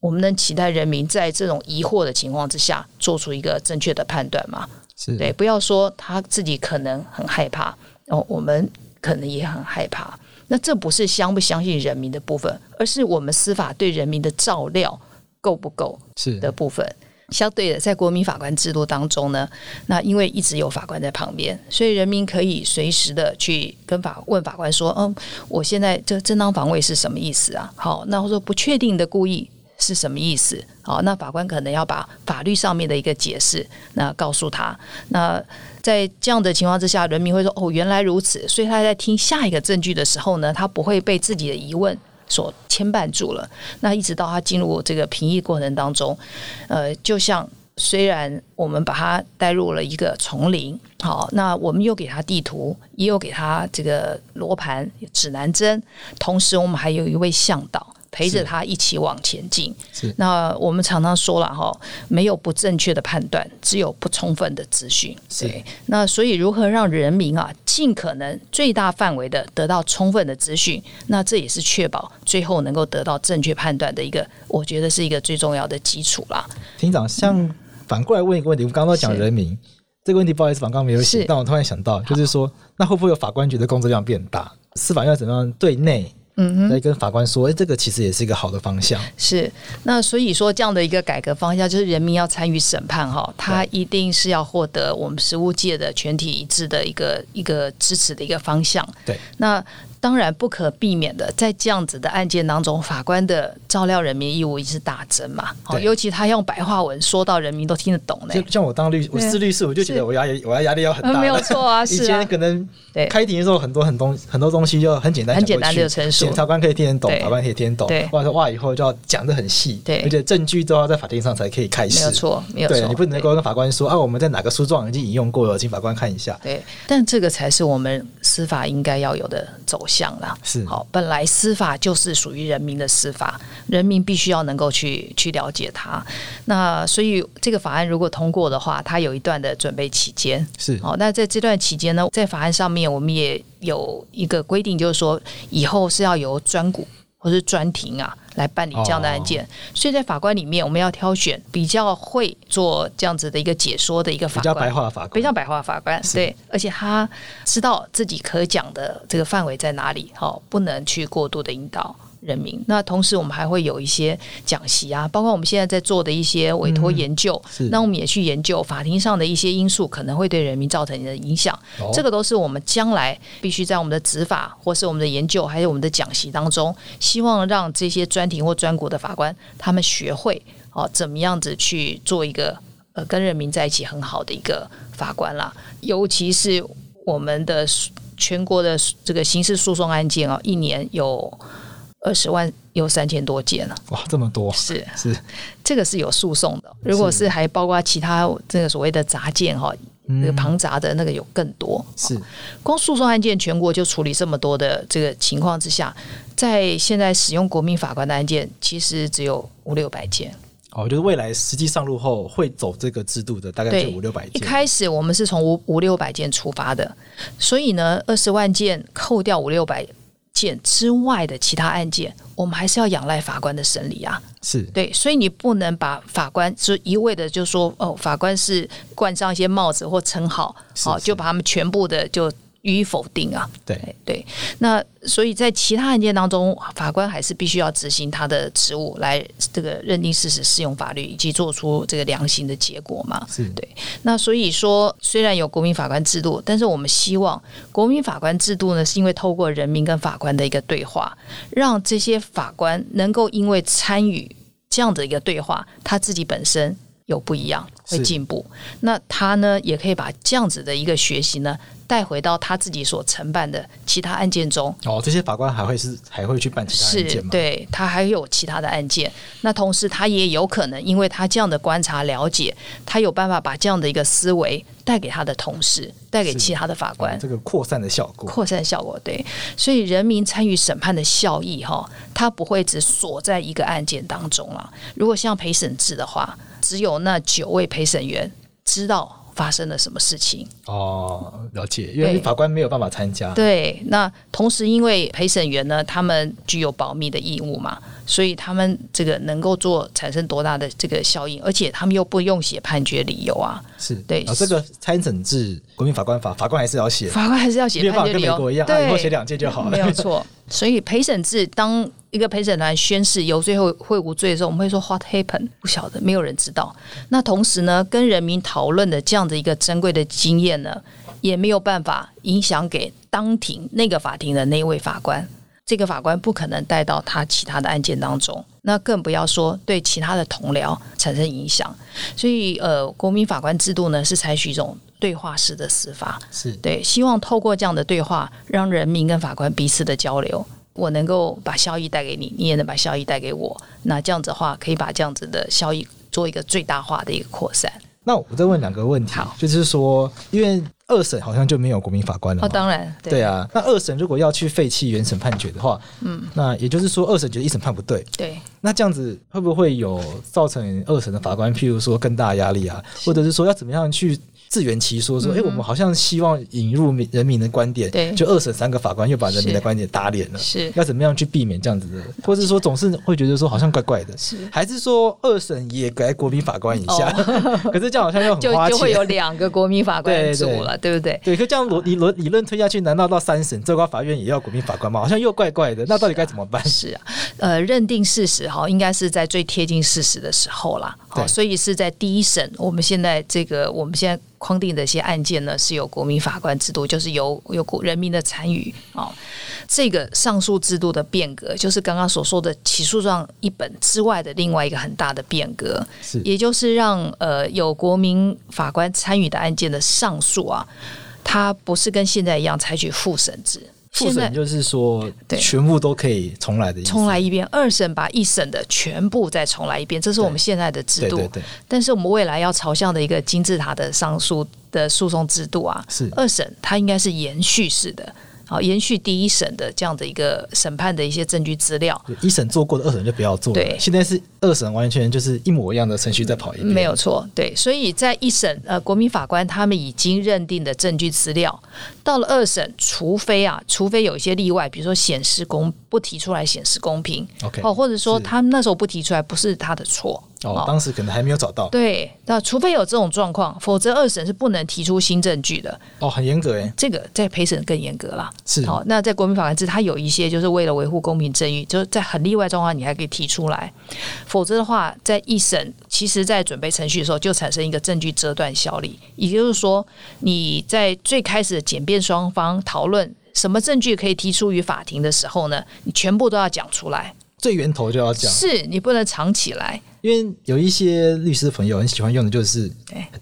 [0.01, 4.69] 我们能期待人民在这种疑惑的情况之下，做出一个正确的判断吗？
[4.97, 8.69] 是对，不要说他自己可能很害怕，哦，我们
[9.01, 10.19] 可能也很害怕。
[10.49, 15.01] 那这不是相不相信人民的部分，而是我们司法对人民的照料。
[15.41, 16.85] 够不够是的部分，
[17.31, 19.49] 相对的，在国民法官制度当中呢，
[19.87, 25.15] 那因为一直有法官在旁边，所以人民可以随时的去跟法问法官说：“嗯，
[25.49, 30.63] 我现在这正当防卫是什么意思啊？”好，那我说不确定的故意是什么意思？
[30.83, 34.77] 好，那法官可能要把法律上面的一个解释那告诉他。
[35.11, 35.43] 那
[35.83, 41.97] 在这样的情况之下，人民会说：“哦，原来如此。”所以他在听下一个证据的时候呢，他不会被自己的疑问。
[42.31, 43.49] 所牵绊住了，
[43.81, 46.15] 那一直到他进入这个评议过程当中，
[46.67, 47.49] 呃，就像
[47.79, 55.83] 虽然我们把他带入了一个丛林，好，那我们又给他地图，也有给他这个罗盘、指南针，
[56.19, 57.95] 同时我们还有一位向导。
[58.11, 59.75] 陪着他一起往前进。
[59.93, 61.77] 是，那我们常常说了哈，
[62.09, 65.17] 没有不正确的判断，只有不充分的资讯。
[65.29, 65.51] 是，
[65.87, 76.47] 那所以如何让人民啊，尽可能最大范围的得到充分的资讯，那这也是确保最后能够得到正确判断的一个，我觉得是一个最重要的基础啦。
[76.77, 77.49] 厅长，像
[77.87, 79.57] 反过来问一个问题，我们刚刚讲人民
[80.05, 84.51] 这个问题，不好意思，刚刚没有写，但我突然想到，就是说，那会不会有法官觉得工作量变大？
[84.75, 86.15] 司法要怎么样对内？
[86.41, 89.01] 嗯哼，来跟法官说，哎，这个其实也是一个好的方向。
[89.17, 98.89] 是，那所以说这样的一个改革方向，就是人民要参与审判哈，他一定是要获得我们实务界的全体一致的一个一个支持的一个方向。
[99.05, 99.63] 对，那。
[100.01, 105.51] 当然不可避免的，在这样子的案件当中，法官的照料人民义务一直大增嘛。
[105.67, 108.35] 哦，尤其他用白话文说到人民都听得懂呢。
[108.35, 111.19] 就像我当律，我是律师，我就觉得我压力，我要压力要很大。
[111.21, 112.05] 没有错啊， 是啊。
[112.05, 112.69] 以前可能
[113.11, 117.89] 开庭的时候，很多很多很多东西就很简单，很简单的陈述，检察官可以听得懂，法官可以听得懂。
[118.11, 121.99] 或者说哇，以后就要讲的很细，对，而且证据都要在法庭上才可以开始。
[121.99, 122.79] 没有错，没有错。
[122.79, 126.39] 对，你不能够跟法官说啊，我们在哪个诉状已经引用过了，请法官看一下。
[126.43, 130.37] 对，但这个才是我们司法应该要有的走向啦。
[130.45, 130.65] 是。
[130.67, 136.05] 好，本来司法就是属于人民的司法，人民必须要能够去去了解它。
[136.45, 140.47] 那所以这个法案如果通过的话，它有一段的准备期间。
[140.59, 145.21] 是，好，那在这段期间呢，在法案上面我们也有一个规定，就是说
[145.51, 146.87] 以后是要由专股
[147.19, 148.17] 或是专庭啊。
[148.39, 157.09] 来办理这样的案件，哦、所以在法官里面，我们要挑选比较会做这样子的一个解说的一个法官，比较白话的法官，比较白话的法官，对，而且他
[157.45, 161.97] 知道自己可讲的这个范围在哪里，好，不能去过度的引导。
[162.21, 180.41] 人民，那同时我们还会有一些讲习啊，包括我们现在在做的一些委托研究，嗯、那我们也去研究法庭上的一些因素可能会对人民造成的影响，哦、这个都是我们将来必须在我们的执法或是我们的研究，还有我们的讲习当中，希望让这些专庭或专股的法官他们学会
[180.73, 182.59] 哦，怎么样子去做一个
[182.95, 186.65] 呃跟人民在一起很好的一个法官啦，尤其是
[187.07, 187.65] 我们的
[188.17, 191.39] 全国的这个刑事诉讼案件啊，一年有。
[192.01, 194.53] 二十万有三千多件了，哇，这么多！
[194.53, 195.17] 是是，
[195.65, 196.71] 这个是有诉讼的。
[196.81, 199.75] 如果是还包括其他这个所谓的杂件哈，
[200.05, 201.85] 那个庞杂的那个有更多。
[201.97, 202.17] 是，
[202.63, 205.95] 光诉讼案件全国就处理这么多的这个情况之下，
[206.37, 210.33] 在现在使用国民法官的案件，其实只有五六百件。
[210.71, 214.31] 哦，就是未来实际上路后会走这个制度的，大概就五六百件。
[214.35, 216.97] 一开始我们是从五五六百件出发的，
[217.41, 219.85] 所以呢，二十万件扣掉五六百。
[220.41, 224.21] 件之外的其他案件，我们还是要仰赖法官的审理啊。
[224.43, 232.33] 是对，所以你不能把法官就一味的就说哦，法官是冠上一些帽子或称号，好、哦、就把他们全部的就。
[232.63, 233.49] 予以否定啊！
[233.65, 234.27] 对对，
[234.59, 243.25] 那所以在其他案件当中，法官还是必须要执行他的职务，来这个认定事实、适用法律以及做出这个量刑的结果嘛。
[243.31, 243.69] 是对。
[244.03, 247.41] 那所以说，虽然有国民法官制度，但是我们希望
[247.71, 251.17] 国民法官制度呢，是因为透过人民跟法官的一个对话，
[251.51, 254.29] 让这些法官能够因为参与
[254.69, 258.45] 这样的一个对话，他自己本身有不一样，会进步。
[258.81, 261.59] 那他呢，也可以把这样子的一个学习呢。
[261.89, 264.69] 带回到他自己所承办的其他案件中。
[264.85, 267.31] 哦，这些法官还会是还会去办其他案件吗？
[267.33, 269.11] 对，他还有其他的案件。
[269.41, 277.19] 那同时，他也有可能，因为他这样的观察了解，他有办法把这样的一个思维带给他的同事，带给其他的法官。
[277.19, 279.25] 这个扩散的效果，扩散效果对。
[279.57, 284.71] 所以，人民参与审判的效益哈，他不会只锁在一个案件当中了。
[284.95, 288.31] 如果像陪审制的话，只有那九位陪审员
[288.65, 289.15] 知道。
[289.39, 290.45] 发生了什么事情？
[290.67, 293.33] 哦，了解，因为法官没有办法参加。
[293.35, 303.63] 对，那同时因为陪审员呢，他们具有保密的义务嘛，所以他们这个能够做产生多大的这个效应，而且他们又不用写判决理由啊。
[303.79, 310.27] 是对，这个参审制国民法官法，法官还是要写，法官还是要写判决理由，跟美国一样，对，以后写两件就好了，没有错。
[310.49, 311.89] 所以陪审制当。
[312.11, 315.51] 一个陪审团宣誓有罪后会无罪的时候，我们会说 What happened？
[315.61, 316.75] 不晓得，没有人知道。
[317.11, 320.83] 那同时呢，跟人民讨论的这样的一个珍贵的经验呢，
[321.21, 325.29] 也没有办法影响给当庭那个法庭的那位法官。
[325.69, 331.77] 这个法官不可能带到他其他的案件当中，那更不要说对其他的同僚产生影响。
[332.17, 340.43] 所以，呃，国民法官制度呢是采取一种对话式的司法，是对，希望透过这样的对话，让人民跟法官彼此的交流。
[340.73, 343.55] 我能够把效益带给你，你也能把效益带给我。
[343.83, 347.71] 那这样子的话，可以把这样子的效益做一个最大化的一个扩散。
[348.09, 352.43] 那我再问两个问题，就是说，因为二审好像就没有国民法官了。
[352.43, 353.47] 哦，当然，对，对啊。
[353.53, 358.41] 那二审如果要去废弃原审判决的话，嗯，那也就是说，二审觉得一审判不对，对。
[358.63, 364.19] 那这样子会不会有造成二审的法官，譬如说更大压力啊，或者是说要怎么样去？
[364.49, 372.03] 自圆其说说，哎、嗯，我们好像希望引入人民的观点，对，就二审三个法官又把人民的观点打脸了，是，要怎么样去避免这样子的？
[372.25, 377.15] 或者说总是会觉得说好像怪怪的，是，还是说二审也改国民法官一下？
[377.17, 381.21] 哦、 可是这样好像又很花钱，就就会有两个国民法官组了，对，不对？
[381.23, 385.01] 对，可这样理论理论推下去，难道到三审最高法院也要国民法官吗？
[385.01, 386.65] 好像又怪怪的，那到底该怎么办？
[386.67, 387.01] 是啊，
[387.37, 390.97] 呃，认定事实哈，应该是在最贴近事实的时候啦。
[391.09, 394.19] 好，所以是在第一审，我们现在这个我们现在。
[394.39, 399.13] 框定的一些案件呢，是由国民法官制度，就是由由人民的参与哦。
[399.67, 410.67] 这个上诉制度的变革，就是刚刚所说的起诉状一本之外的另外一个很大的变革，是，也就是让呃有国民法官参与的案件的上诉啊，
[411.23, 413.61] 它不是跟现在一样采取复审制。
[414.07, 416.91] 复审就是说，全部都可以重来的意思。
[416.91, 421.17] 重来一遍，二审把一审的全部再重来一遍，这是我们现在的制度。
[421.17, 428.15] 对对对对，但是我们未来要朝向的一个金字塔的上诉的诉讼制度啊，是二审它应该是延续式的。
[428.49, 433.53] 好，延续第一审的这样的一个审判的一些证据资料，一审做过的二审就不要做。
[433.53, 436.67] 对，现在是二审完全就是一模一样的程序在跑一遍。
[436.69, 437.55] 没有错，对。
[437.55, 441.63] 所以在一审，呃，国民法官他们已经认定的证据资料，
[442.03, 450.25] 到了二审，除非啊，除非有一些例外，比如说显示公不提出来显示公平，OK，哦，或者说他那时候不提出来不是他的错。
[450.45, 451.69] 哦，当时可能还没有找到。
[451.69, 455.81] 对，那除非有这种状况，否则二审是不能提出新证据的。
[455.99, 456.73] 哦，很严格诶。
[456.77, 458.31] 这个在陪审更严格啦。
[458.47, 458.65] 是。
[458.65, 463.73] 好，那在国民法官制，它有一些就是为了维护公平正义，就是在很例外状况，你还可以提出来。
[464.27, 469.85] 否则的话，在一审，其实在准备程序的时候就产生一个证据折断效力，也就是说，
[470.21, 477.15] 你在最开始的检辩双方讨论什么证据可以提出于法庭的时候呢，你全部都要讲出来。
[477.39, 482.71] 最源头就要讲，是你不能藏起来，因为有一些律师朋友很喜欢用的就是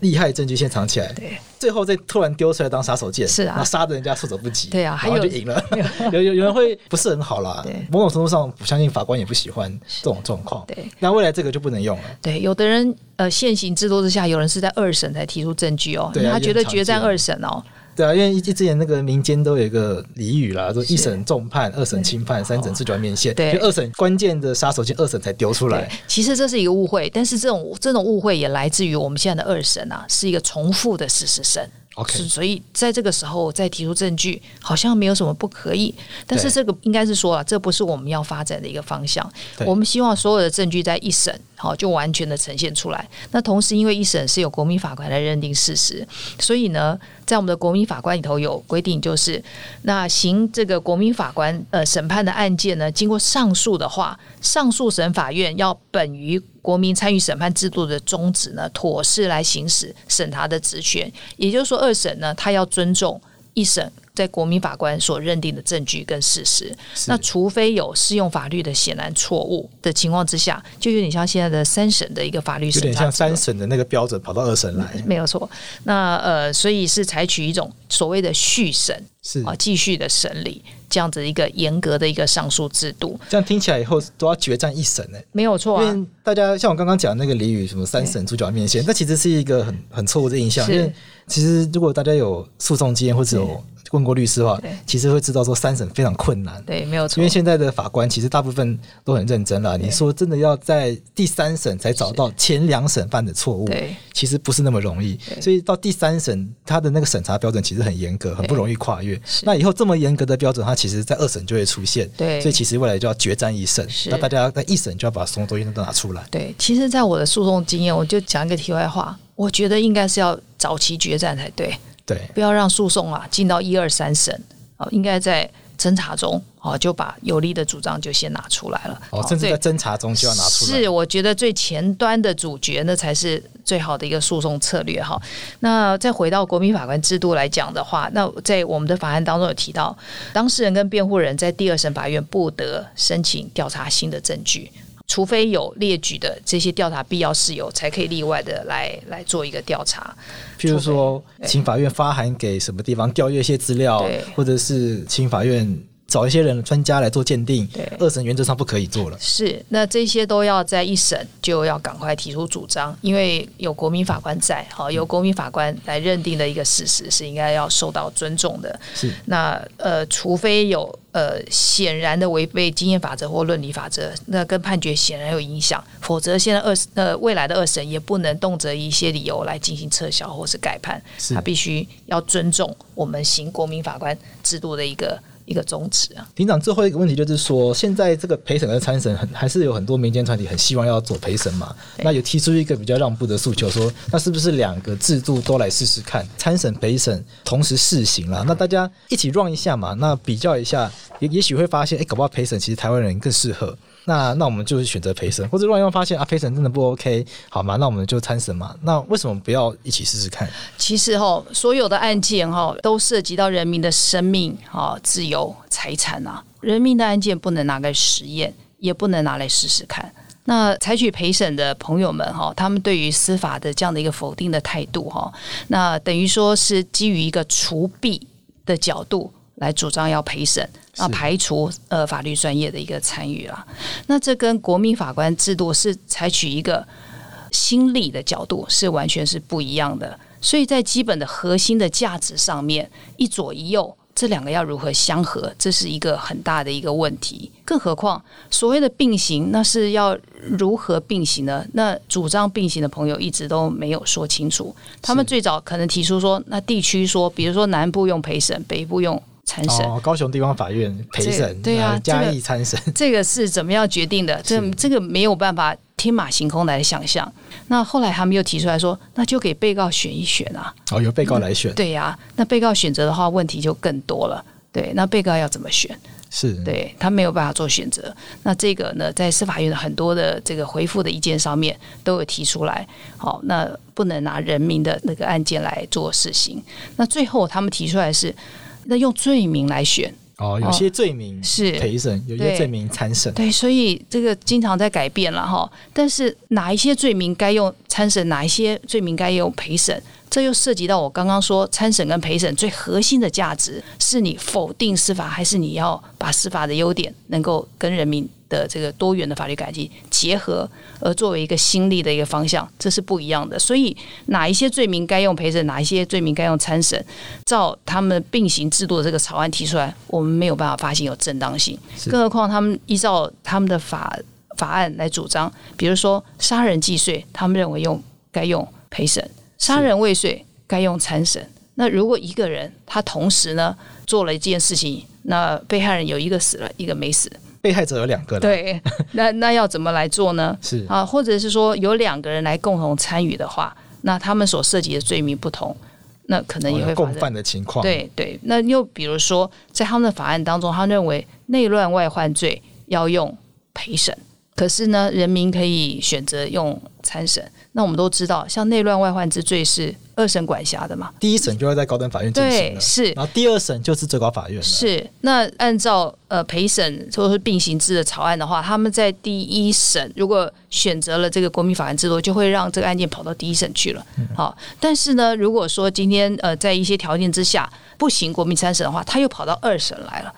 [0.00, 5.62] 厉害证据先藏起来，对，最后再突然丢出来当杀手锏，是啊，杀的人家措手不及，对啊，然后就赢了。
[6.12, 9.70] 有有有人会不是很好啦，对，某种程度上，我相信法官也不喜欢
[10.02, 12.04] 这种状况，对，那未来这个就不能用了。
[12.22, 17.62] 对，有的人呃，现行制度之下，有人是在二审才提出证据哦，对，他觉得决战二审哦。
[17.96, 23.34] 对啊，因为一之前那个民间都有一个俚语啦，说一审重判，二审轻判，三审最主要面线。
[23.34, 25.90] 对，就二审关键的杀手锏，二审才丢出来。
[26.06, 31.66] 其实这是一个误会，但是这种这种误会也来自于我们现在的二审啊，是一个重复的事实审。
[31.96, 35.94] OK，所以在这个时候再提出证据，好像没有什么不可以。
[36.26, 39.26] 但是这个应该是说啊，这不是我们要发展的一个方向。
[39.64, 43.08] 我们希望所有的证据在一审好就完全的呈现出来。
[43.30, 46.06] 那同时，因为一审是由国民法官来认定事实，
[46.38, 49.42] 所以呢，在我们的国民法官里头有规定，就是
[49.82, 61.10] 那行这个国民法官呃审判的案件呢，经过上诉的话，上诉审法院要本于国民参与审判制度的宗旨呢，妥适来行使审查的职权。
[61.36, 63.20] 也就是说，二审呢，他要尊重
[63.54, 66.74] 一审在国民法官所认定的证据跟事实。
[67.06, 75.48] 那除非有适用法律的显然错误的情况之下，就有点像现在的三审的一个法律审查，有点像三审的那个标准跑到二审来，嗯、 没有错。
[75.84, 83.18] 那呃，所以是采取一种所谓的续审，是啊，继续的审理这样子一个严格的一个上诉制度。
[83.28, 85.18] 这样听起来以后都要决战一审呢？
[85.32, 85.84] 没有错啊。
[85.84, 90.66] 因为大家像我刚刚讲的那个俚语，什么三审猪脚面线，那其实是一个很很错误的印象。
[90.72, 90.92] 因为
[91.26, 96.62] 其实如果大家有诉讼经验或者有问过律师的话，其实会知道说三审非常困难。
[96.64, 97.20] 对，没有错。
[97.20, 99.78] 因为现在的法官其实大部分都很认真了。
[99.78, 105.18] 你说真的要在第三审才找到前两审犯的错误，对，其实不是那么容易。
[105.40, 109.20] 所以到第三审，他的那个审查标准其实很严格，很不容易跨越。
[109.42, 112.08] 那以后这么严格的标准，他其实在二审就会出现。
[112.16, 113.86] 对，所以其实未来就要决战一审。
[114.06, 116.24] 那大家在一审就要把所有东西都拿出来。
[116.30, 121.74] 对，其实，在我的诉讼经验，我就讲一个题外话，我觉得应该是要早期决战才对。
[122.06, 124.40] 对，不要让诉讼啊进到一二三审。
[124.78, 129.00] 啊，应该在侦查中啊，就把有利的主张就先拿出来了。
[129.08, 130.82] 哦，甚至在侦查中就要拿出来。
[130.82, 135.18] 是，我觉得最前端的主角，那才是最好的一个诉讼策略哈。
[135.60, 139.96] 那再回到国民法官制度来讲的话，那在我们的法案当中有提到，
[140.34, 144.70] 当事人跟辩护人在第二审法院不得申请调查新的证据。
[145.06, 150.14] 除非有列举的这些调查必要事由，才可以例外的来来做一个调查。
[150.58, 155.78] 譬如说，请法院发函给什么地方调阅一些资料，或者是请法院。
[156.08, 159.18] 找一些人专家来做鉴定，对，二审原则上不可以做了。
[159.20, 168.78] 是，那这些都要在一审就要赶快提出主张，因为有国民法官在，好，由国民法官来认定的一个事实是应该要受到尊重的。
[168.94, 185.20] 是，那呃，除非有呃显然的违背经验法则或论理法则，那跟判决显然有影响，否则现在二呃未来的二审也不能动辄一些理由来进行撤销或是改判，是他必须要尊重我们行国民法官制度的一个。
[185.46, 191.74] 一个宗旨啊，庭长，最后一个问题就是说，现在这个陪审和参审很还是有很多民间团体很希望要做陪审嘛？
[191.98, 198.44] 那有提出一个比较让步的诉求，说那是不是两个制度都来试试看，参审陪审同时试行了？
[198.46, 199.94] 那大家一起 run 一下嘛？
[199.94, 200.90] 那比较一下，
[201.20, 203.78] 也也许会发现，哎，搞不好陪审其实台湾人更适合。
[204.08, 207.74] 那那我们就是选择陪审，或者万一发现啊陪审真的不 OK，好吗？
[207.76, 208.72] 那我们就参审嘛。
[208.82, 210.48] 那为什么不要一起试试看？
[210.78, 216.42] 其实哈，所有的案件哈，都涉及到人民的生命啊、自由、财产啊。
[216.60, 220.10] 人民的案件不能拿来实验，也不能拿来试试看。
[220.44, 225.32] 那采取陪审的朋友们哈，他们对于司法的这样的一个否定的态度哈，
[225.66, 228.24] 那等于说是基于一个除弊
[228.64, 229.32] 的角度。
[229.56, 233.66] 来主张要陪审，那排除呃法律专业的一个参与了。
[234.06, 236.86] 那这跟国民法官制度是采取一个
[237.50, 240.18] 新立的角度，是完全是不一样的。
[240.40, 247.50] 所以在基本的核心的价值上面，一左一右，这两个要如何相合，这是一个很大的一个问题。
[247.64, 250.16] 更何况所谓的并行，那是要
[250.58, 251.66] 如何并行呢？
[251.72, 254.76] 那主张并行的朋友一直都没有说清楚。
[255.00, 259.20] 他们最早可能提出说，那地区说，比如说南部用陪审，北部用。
[259.46, 264.42] 参审、哦，高雄地方法院陪审，对啊，嘉义参审， 这个是怎么样决定的？
[264.42, 267.32] 这这个没有办法天马行空来想象。
[267.68, 270.74] 那后来他们又提出来说，那就给被告选一选啊。
[270.90, 271.72] 哦，由被告来选。
[271.72, 274.44] 嗯、对呀、啊，那被告选择的话，问题就更多了。
[274.72, 275.96] 对，那被告要怎么选？
[276.28, 278.14] 是，对他没有办法做选择。
[278.42, 282.86] 那这个呢，在司法院的很多的这个回复的意见上面都有提出来。
[283.16, 286.60] 好，那不能拿人民的那个案件来做事情。
[286.96, 288.34] 那最后他们提出来是。
[288.86, 293.32] 那用罪名来选哦，有些罪名是陪审，有些罪名参审。
[293.32, 295.70] 对，所以这个经常在改变了哈。
[295.94, 310.68] 但是哪一些罪名该用参审，哪一些罪名该用陪审，这又涉及到我刚刚说参审跟陪审最核心的价值，是你否定司法，还是你要把司法的优点能够跟人民的这个多元的法律改进结合，
[311.00, 313.58] 而作为一个新立的一个方向，这是不一样的。
[313.58, 317.04] 所以哪一些罪名该用陪审，哪一些罪名该用参审，
[317.44, 321.78] 照他们并行制度的这个草案提出来，我们没有办法发现有正当性。
[322.08, 324.18] 更何况他们依照他们的法
[324.56, 329.22] 法案来主张，比如说杀人既遂，他们认为用该用陪审；
[329.58, 331.46] 杀人未遂该用参审。
[331.74, 333.76] 那如果一个人他同时呢
[334.06, 337.30] 做了一件事情，那被害人有一个死了，一个没死。
[337.66, 338.80] 被害者有两个，对，
[339.12, 340.56] 那那要怎么来做呢？
[340.62, 345.76] 是啊，或者是说有两个人来共同参与的话，那他们所涉及的罪名不同，
[346.26, 347.82] 那可能也会、哦、共犯的情况。
[347.82, 353.36] 对对，那又比如说，在他们的法案当中，他认为内乱外患罪要用
[353.74, 354.16] 陪审
[354.56, 357.44] 可是呢，人民可以选择用参审。
[357.72, 361.12] 那我们都知道，像内乱外患之罪是二审管辖的嘛？
[361.20, 363.10] 第一审就要在高等法院进行了，是。
[363.12, 364.62] 然后第二审就是最高法院了。
[364.62, 365.06] 是。
[365.20, 374.06] 那按照呃陪审或者是并行制的草案的话，他们在第一审如果选择了这个国民法院制度，就会让这个案件跑到第一审去了。
[374.34, 380.32] 好、嗯，但是呢，如果说今天呃在一些条件之下不行国民参审的话，他又跑到二审来了。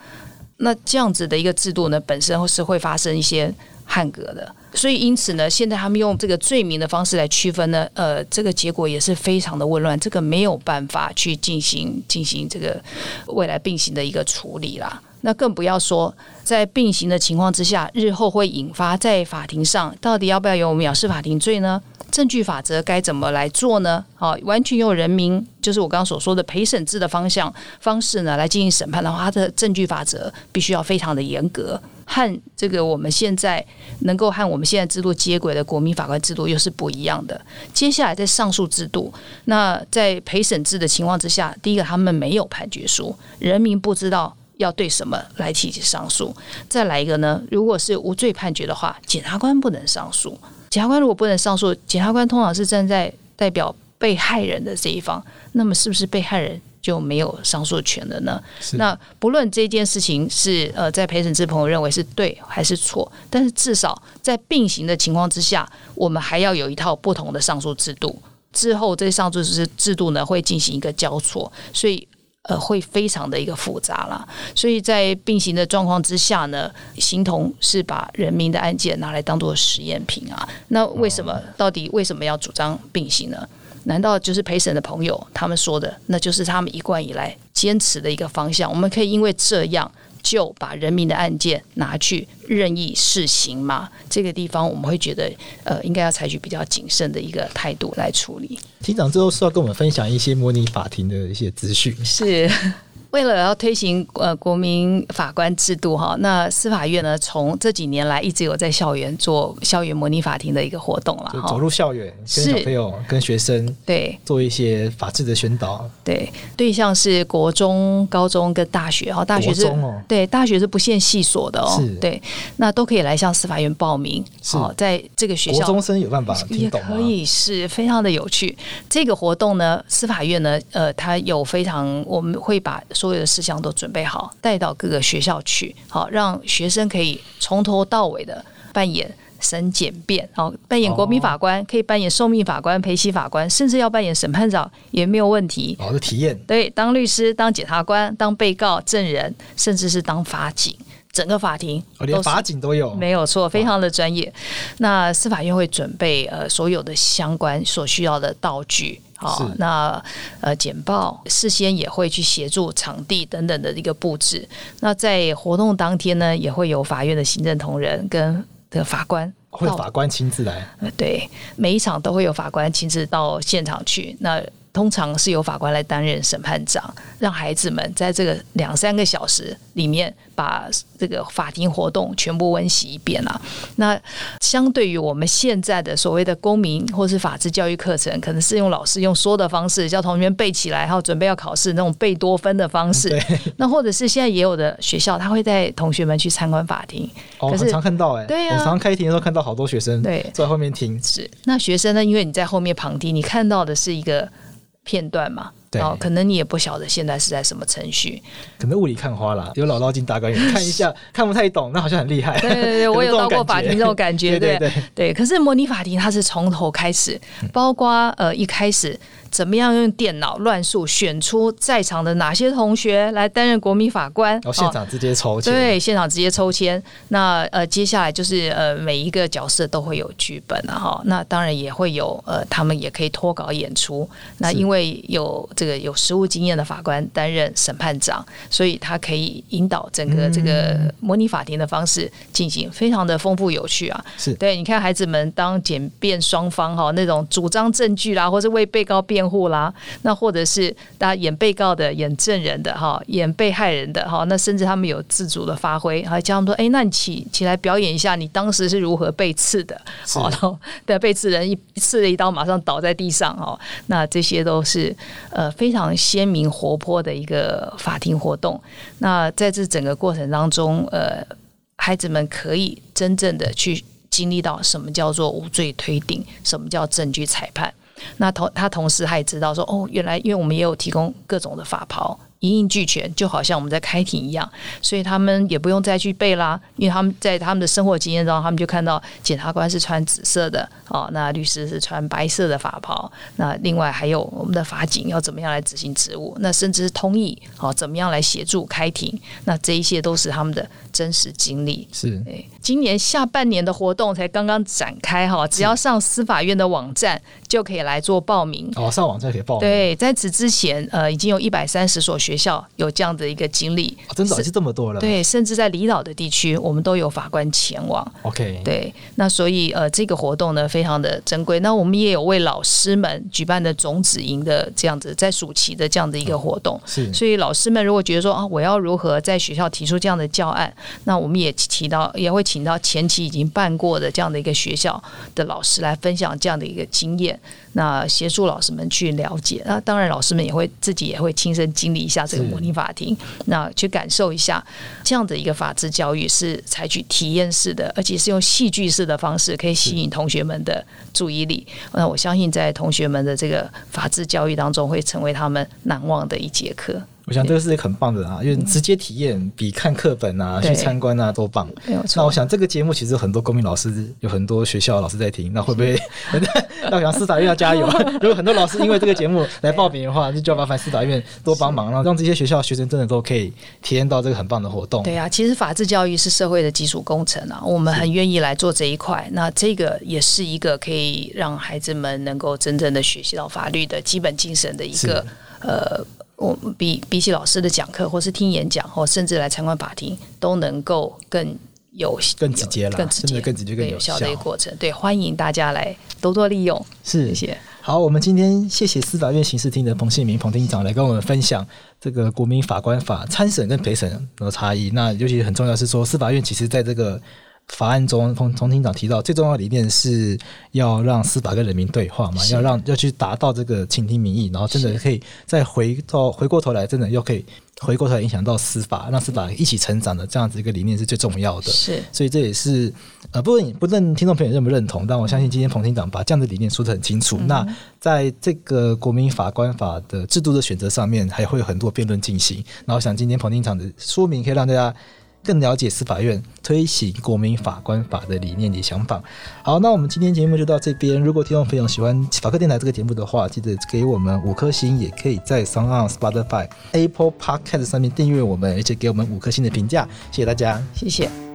[0.57, 3.49] 那这样子的一个制度呢，本身是会发生一些
[3.91, 4.55] 汉格的。
[4.75, 12.79] 所以，因此呢，现在他们用这个罪名的方式来区分呢，呃，这个结果也是非常的混乱，这个没有办法去进行进行这个
[13.25, 15.01] 未来并行的一个处理啦。
[15.21, 21.81] 那更不要说在并行的情况之下，日后会引发在法庭上到底要不要有藐视法庭罪呢？
[22.11, 24.05] 证据法则该怎么来做呢？
[24.15, 31.79] 好，完全用人民就是我刚刚所说的陪审制的方向方式呢来进行审判的话，它的证据法则必须要非常的严格。
[32.11, 33.63] 和这个我们现在
[33.99, 37.39] 能够和我们现在制度接轨的国民法官制度又是不一样的。
[37.71, 39.13] 接下来在上诉制度，
[39.45, 46.35] 那在陪审制的情况之下，第一个他们没有判决书，人民不知道要对什么来提起上诉。
[46.67, 50.35] 再来一个呢，如果是无罪判决的话，检察官不能上诉。
[50.71, 56.59] 检察官如果不能上诉，检察官通常是站在代表被害人的这一方，那么是不是被害人？
[56.81, 58.41] 就没有上诉权了呢？
[58.73, 68.21] 那不论这件事情是呃，在陪审制朋友认为是对还是错，但是至少在并行的情况之下，我们还要有一套不同的上诉制度。
[68.51, 72.07] 之后这上诉制制度呢，会进行一个交错，所以
[72.43, 74.27] 呃，会非常的一个复杂了。
[74.55, 80.47] 所以在并行的状况之下呢，形同是把人民的案件拿来当做实验品啊。
[80.69, 81.39] 那为什么？
[81.57, 83.47] 到底为什么要主张并行呢？
[83.89, 88.69] 难道就是陪审的朋友他们说的，那就是他们一贯以来坚持的一个方向？
[88.69, 93.89] 我们可以因为这样就把人民的案件拿去任意试行吗？
[94.07, 95.31] 这个地方我们会觉得，
[95.63, 98.59] 呃，应该要采取比较谨慎的一个态度来处理。
[98.83, 102.47] 庭长之后是要跟我们分享一些模拟法庭的一些资讯，是。
[103.11, 114.15] 为了要推行呃国民法官制度哈，那司法院呢，从这几年来一直有在校园做校园模拟法庭的一个活动了哈，走入校园跟小朋友跟学生对。
[114.23, 122.21] 做一些法治的宣导，对对象是国中、高中跟大学哈，大学是、哦、对大学是不限系所的哦，对，
[122.57, 128.55] 那都可以来向司法院报名，好，在这个学校国中生有办法听懂也可以是非常的有趣。
[128.87, 132.79] 这个活动呢，司法院呢，呃，它有非常我们会把。
[132.99, 138.43] 所有的事项都准备好，带到各个学校去，好让学生可以从头到尾的
[138.73, 145.77] 扮演审检辩，好扮演国民法官，可以扮演受命法官、陪席法官，甚至要扮演审判长也没有问题。
[145.79, 150.75] 好的体验，对，当律师、当检察官、当被告、证人，甚至是当法警，
[151.13, 154.31] 整个法庭连法警都有，没有错，非常的专业。
[154.79, 159.01] 那司法院会准备呃所有的相关所需要的道具。
[159.19, 160.01] 好，那
[160.39, 164.47] 呃，简报事先也会去协助场地等等的一个布置。
[164.79, 170.65] 那在活动当天呢，也会有法院的行政同仁跟的法官，会法官亲自来。
[170.79, 174.15] 呃，对，每一场都会有法官亲自到现场去。
[174.21, 174.41] 那
[174.71, 180.67] 通常是由法官来担任审判长，让孩子们在这个两三个小时里面把
[180.97, 183.41] 这个法庭活动全部温习一遍啊。
[183.77, 183.99] 那
[184.41, 193.19] 相对于我们现在的所谓的公民或是法治教育课程，可能是用老师用说的方式叫同学们背起来，然后准备要考试那种贝多芬的方式。
[193.57, 197.09] 那或者是现在也有的学校，他会带同学们去参观法庭。
[197.39, 201.01] 哦，可是很常看到哎、欸，对啊，我常常开庭的时候看到好多学生对坐在后面听。
[201.01, 202.05] 是，那学生呢？
[202.05, 204.29] 因为你在后面旁听，你看到的是一个。
[204.83, 208.21] 片段嘛，哦，可能你也不晓得现在是在什么程序，
[208.57, 212.39] 可能雾里看花啦，有老道进大观园看一下， 看不太懂，那好像很厉害。
[212.39, 217.19] 对对对， 我有到过法庭这种感觉，对对对，对，可是模拟法庭它是从头开始，
[217.53, 218.99] 包括呃一开始。
[219.31, 224.31] 怎么样用电脑乱数选出在场的哪些同学来担任国民法官？
[224.31, 226.81] 然后现场直接抽签，对，现场直接抽签。
[227.09, 231.01] 那呃，接下来就是呃，每一个角色都会有剧本啊，哈。
[231.05, 234.09] 那当然也会有呃，他们也可以脱稿演出。
[234.39, 244.05] 那因为有这个有实务经验的法官担任审判长，所以他可以引导整个这个模拟法庭的方式进行，非常的丰富有趣啊。
[244.17, 249.19] 是对，你看孩子们当检辩双方哈，那种主张证据啦，或是为被告辩。
[249.29, 263.59] 护啦，那或者是大家演被告的、演证人的哈、演被害人的哈，那甚至他们有自主的发挥，还教他们说：“哎，那你起起来表演一下，你当时是如何被刺的？”好，然后对被刺人一刺了一刀，马上倒在地上哦。
[263.87, 264.95] 那这些都是
[265.29, 268.61] 呃非常鲜明活泼的一个法庭活动。
[268.99, 271.25] 那在这整个过程当中，呃，
[271.77, 273.83] 孩子们可以真正的去。
[274.09, 277.71] 经历到什么叫做无罪推定，什么叫证据裁判。
[278.17, 282.19] 那同他同时他也知道说，哦，原来因为我们也有提供各种的法袍。
[282.39, 284.49] 一应俱全，就好像我们在开庭一样，
[284.81, 300.67] 所以他们也不用再去背啦，因为他们在他们的生活经验中，他们就看到检察官是穿紫色的，哦，那律师是穿白色的法袍，那另外还有我们的法警要怎么样来执行职务，那甚至是通译，哦，怎么样来协助开庭，那这一些都是他们的
[300.99, 301.87] 真实经历。
[301.91, 308.71] 是，对，今年下半年的活动才刚刚展开哈，只要上司法院的网站就可以来做报名。
[308.75, 309.61] 哦，上网站可以报名。
[309.61, 312.39] 对，在此之前，呃，已经有一百三十所学。
[312.39, 314.99] 校有这样的一个经历，哦，真的是这么多了。
[315.01, 318.09] 对，甚至在离岛的地区，我们都有法官前往。
[318.21, 321.59] OK，对，那所以呃，这个活动呢，非常的珍贵。
[321.59, 326.79] 那我们也有为老师们举办的种子营的这样子，在暑期的这样的一个活动。
[326.85, 330.73] 是，嗯，所以老师们如果觉得说啊，我要如何在学校提出这样的教案，
[331.05, 335.01] 那我们也提到，也会请到前期已经办过的这样的一个学校
[335.35, 337.39] 的老师来分享这样的一个经验。
[337.73, 343.15] 那协助老师们去了解，那当然老师们也会自己也会亲身经历一下这个模拟法庭，
[343.45, 344.63] 那去感受一下
[345.03, 350.83] 这样的一个法治教育是采取体验式的，而且是用戏剧式的方式可以吸引同学们的
[351.13, 351.65] 注意力。
[351.93, 356.99] 那我相信在同学们的这个法治教育当中，会成为他们难忘的一节课。
[357.29, 361.69] 我想这个是一个很棒的啊，因为直接体验比看课本啊、去参观啊都棒。
[362.15, 365.95] 那我想这个节目其实很多公民老师有很多学校老师在听，那会不会？
[366.89, 367.87] 那我想司法院要加油。
[368.19, 373.53] 如果很多老师因为这个节目来报名的话，就就要麻烦司法院多帮忙，然后让这些学校学生真的都可以
[373.83, 375.03] 体验到这个很棒的活动。
[375.03, 379.29] 对啊，其实法治教育是社会的基础工程啊，我们很愿意来做这一块。
[379.33, 385.23] 那这个也是一个可以让孩子们能够真正的学习到法律的基本精神的一个
[385.59, 386.03] 呃。
[386.39, 391.55] 我比比起老师的讲课，或是听演讲，或甚至来参观法庭，都能够更
[391.91, 394.73] 有更直接了，更直接、更直接、更有效的一个过程。
[394.79, 396.85] 对，欢迎大家来多多利用。
[397.03, 397.57] 是，谢谢。
[397.81, 401.65] 好，我们今天谢谢司法院刑事厅的彭信明彭厅长来跟我们分享
[401.99, 404.89] 这个国民法官法参审跟陪审的差异。
[404.93, 407.21] 那尤其很重要是说，司法院其实在这个。
[407.69, 410.37] 法案中，彭彭厅长提到，最重要的理念是
[410.71, 417.45] 要让司法跟人民对话嘛，要让要去达到这个倾听民意，然后真的可以再回到回过头来，真的又可以
[417.79, 421.71] 回过头来影响到司法，让司法一起成长的这样子一个理念是最重要的。
[421.71, 422.91] 是，所以这也是
[423.31, 427.37] 呃，不论不论听众朋友认不认同，但我相信今天彭厅长把这样的理念说得很清楚。
[427.39, 427.67] 嗯、那
[427.99, 432.63] 在这个国民法官法的制度的选择上面，还会有很多辩论进行。
[432.85, 434.93] 然后想今天彭厅长的说明可以让大家。
[435.43, 439.21] 更了解司法院推行国民法官法的理念及想法。
[439.63, 441.21] 好，那我们今天节目就到这边。
[441.21, 450.07] 如果听众朋友喜欢法科电台这个节目的话，记得给我们五颗星，也可以在 s o n g o n、Spotify、Apple Podcast 上面订阅我们，而且给我们五颗星的评价。
[450.31, 451.48] 谢谢大家，谢谢。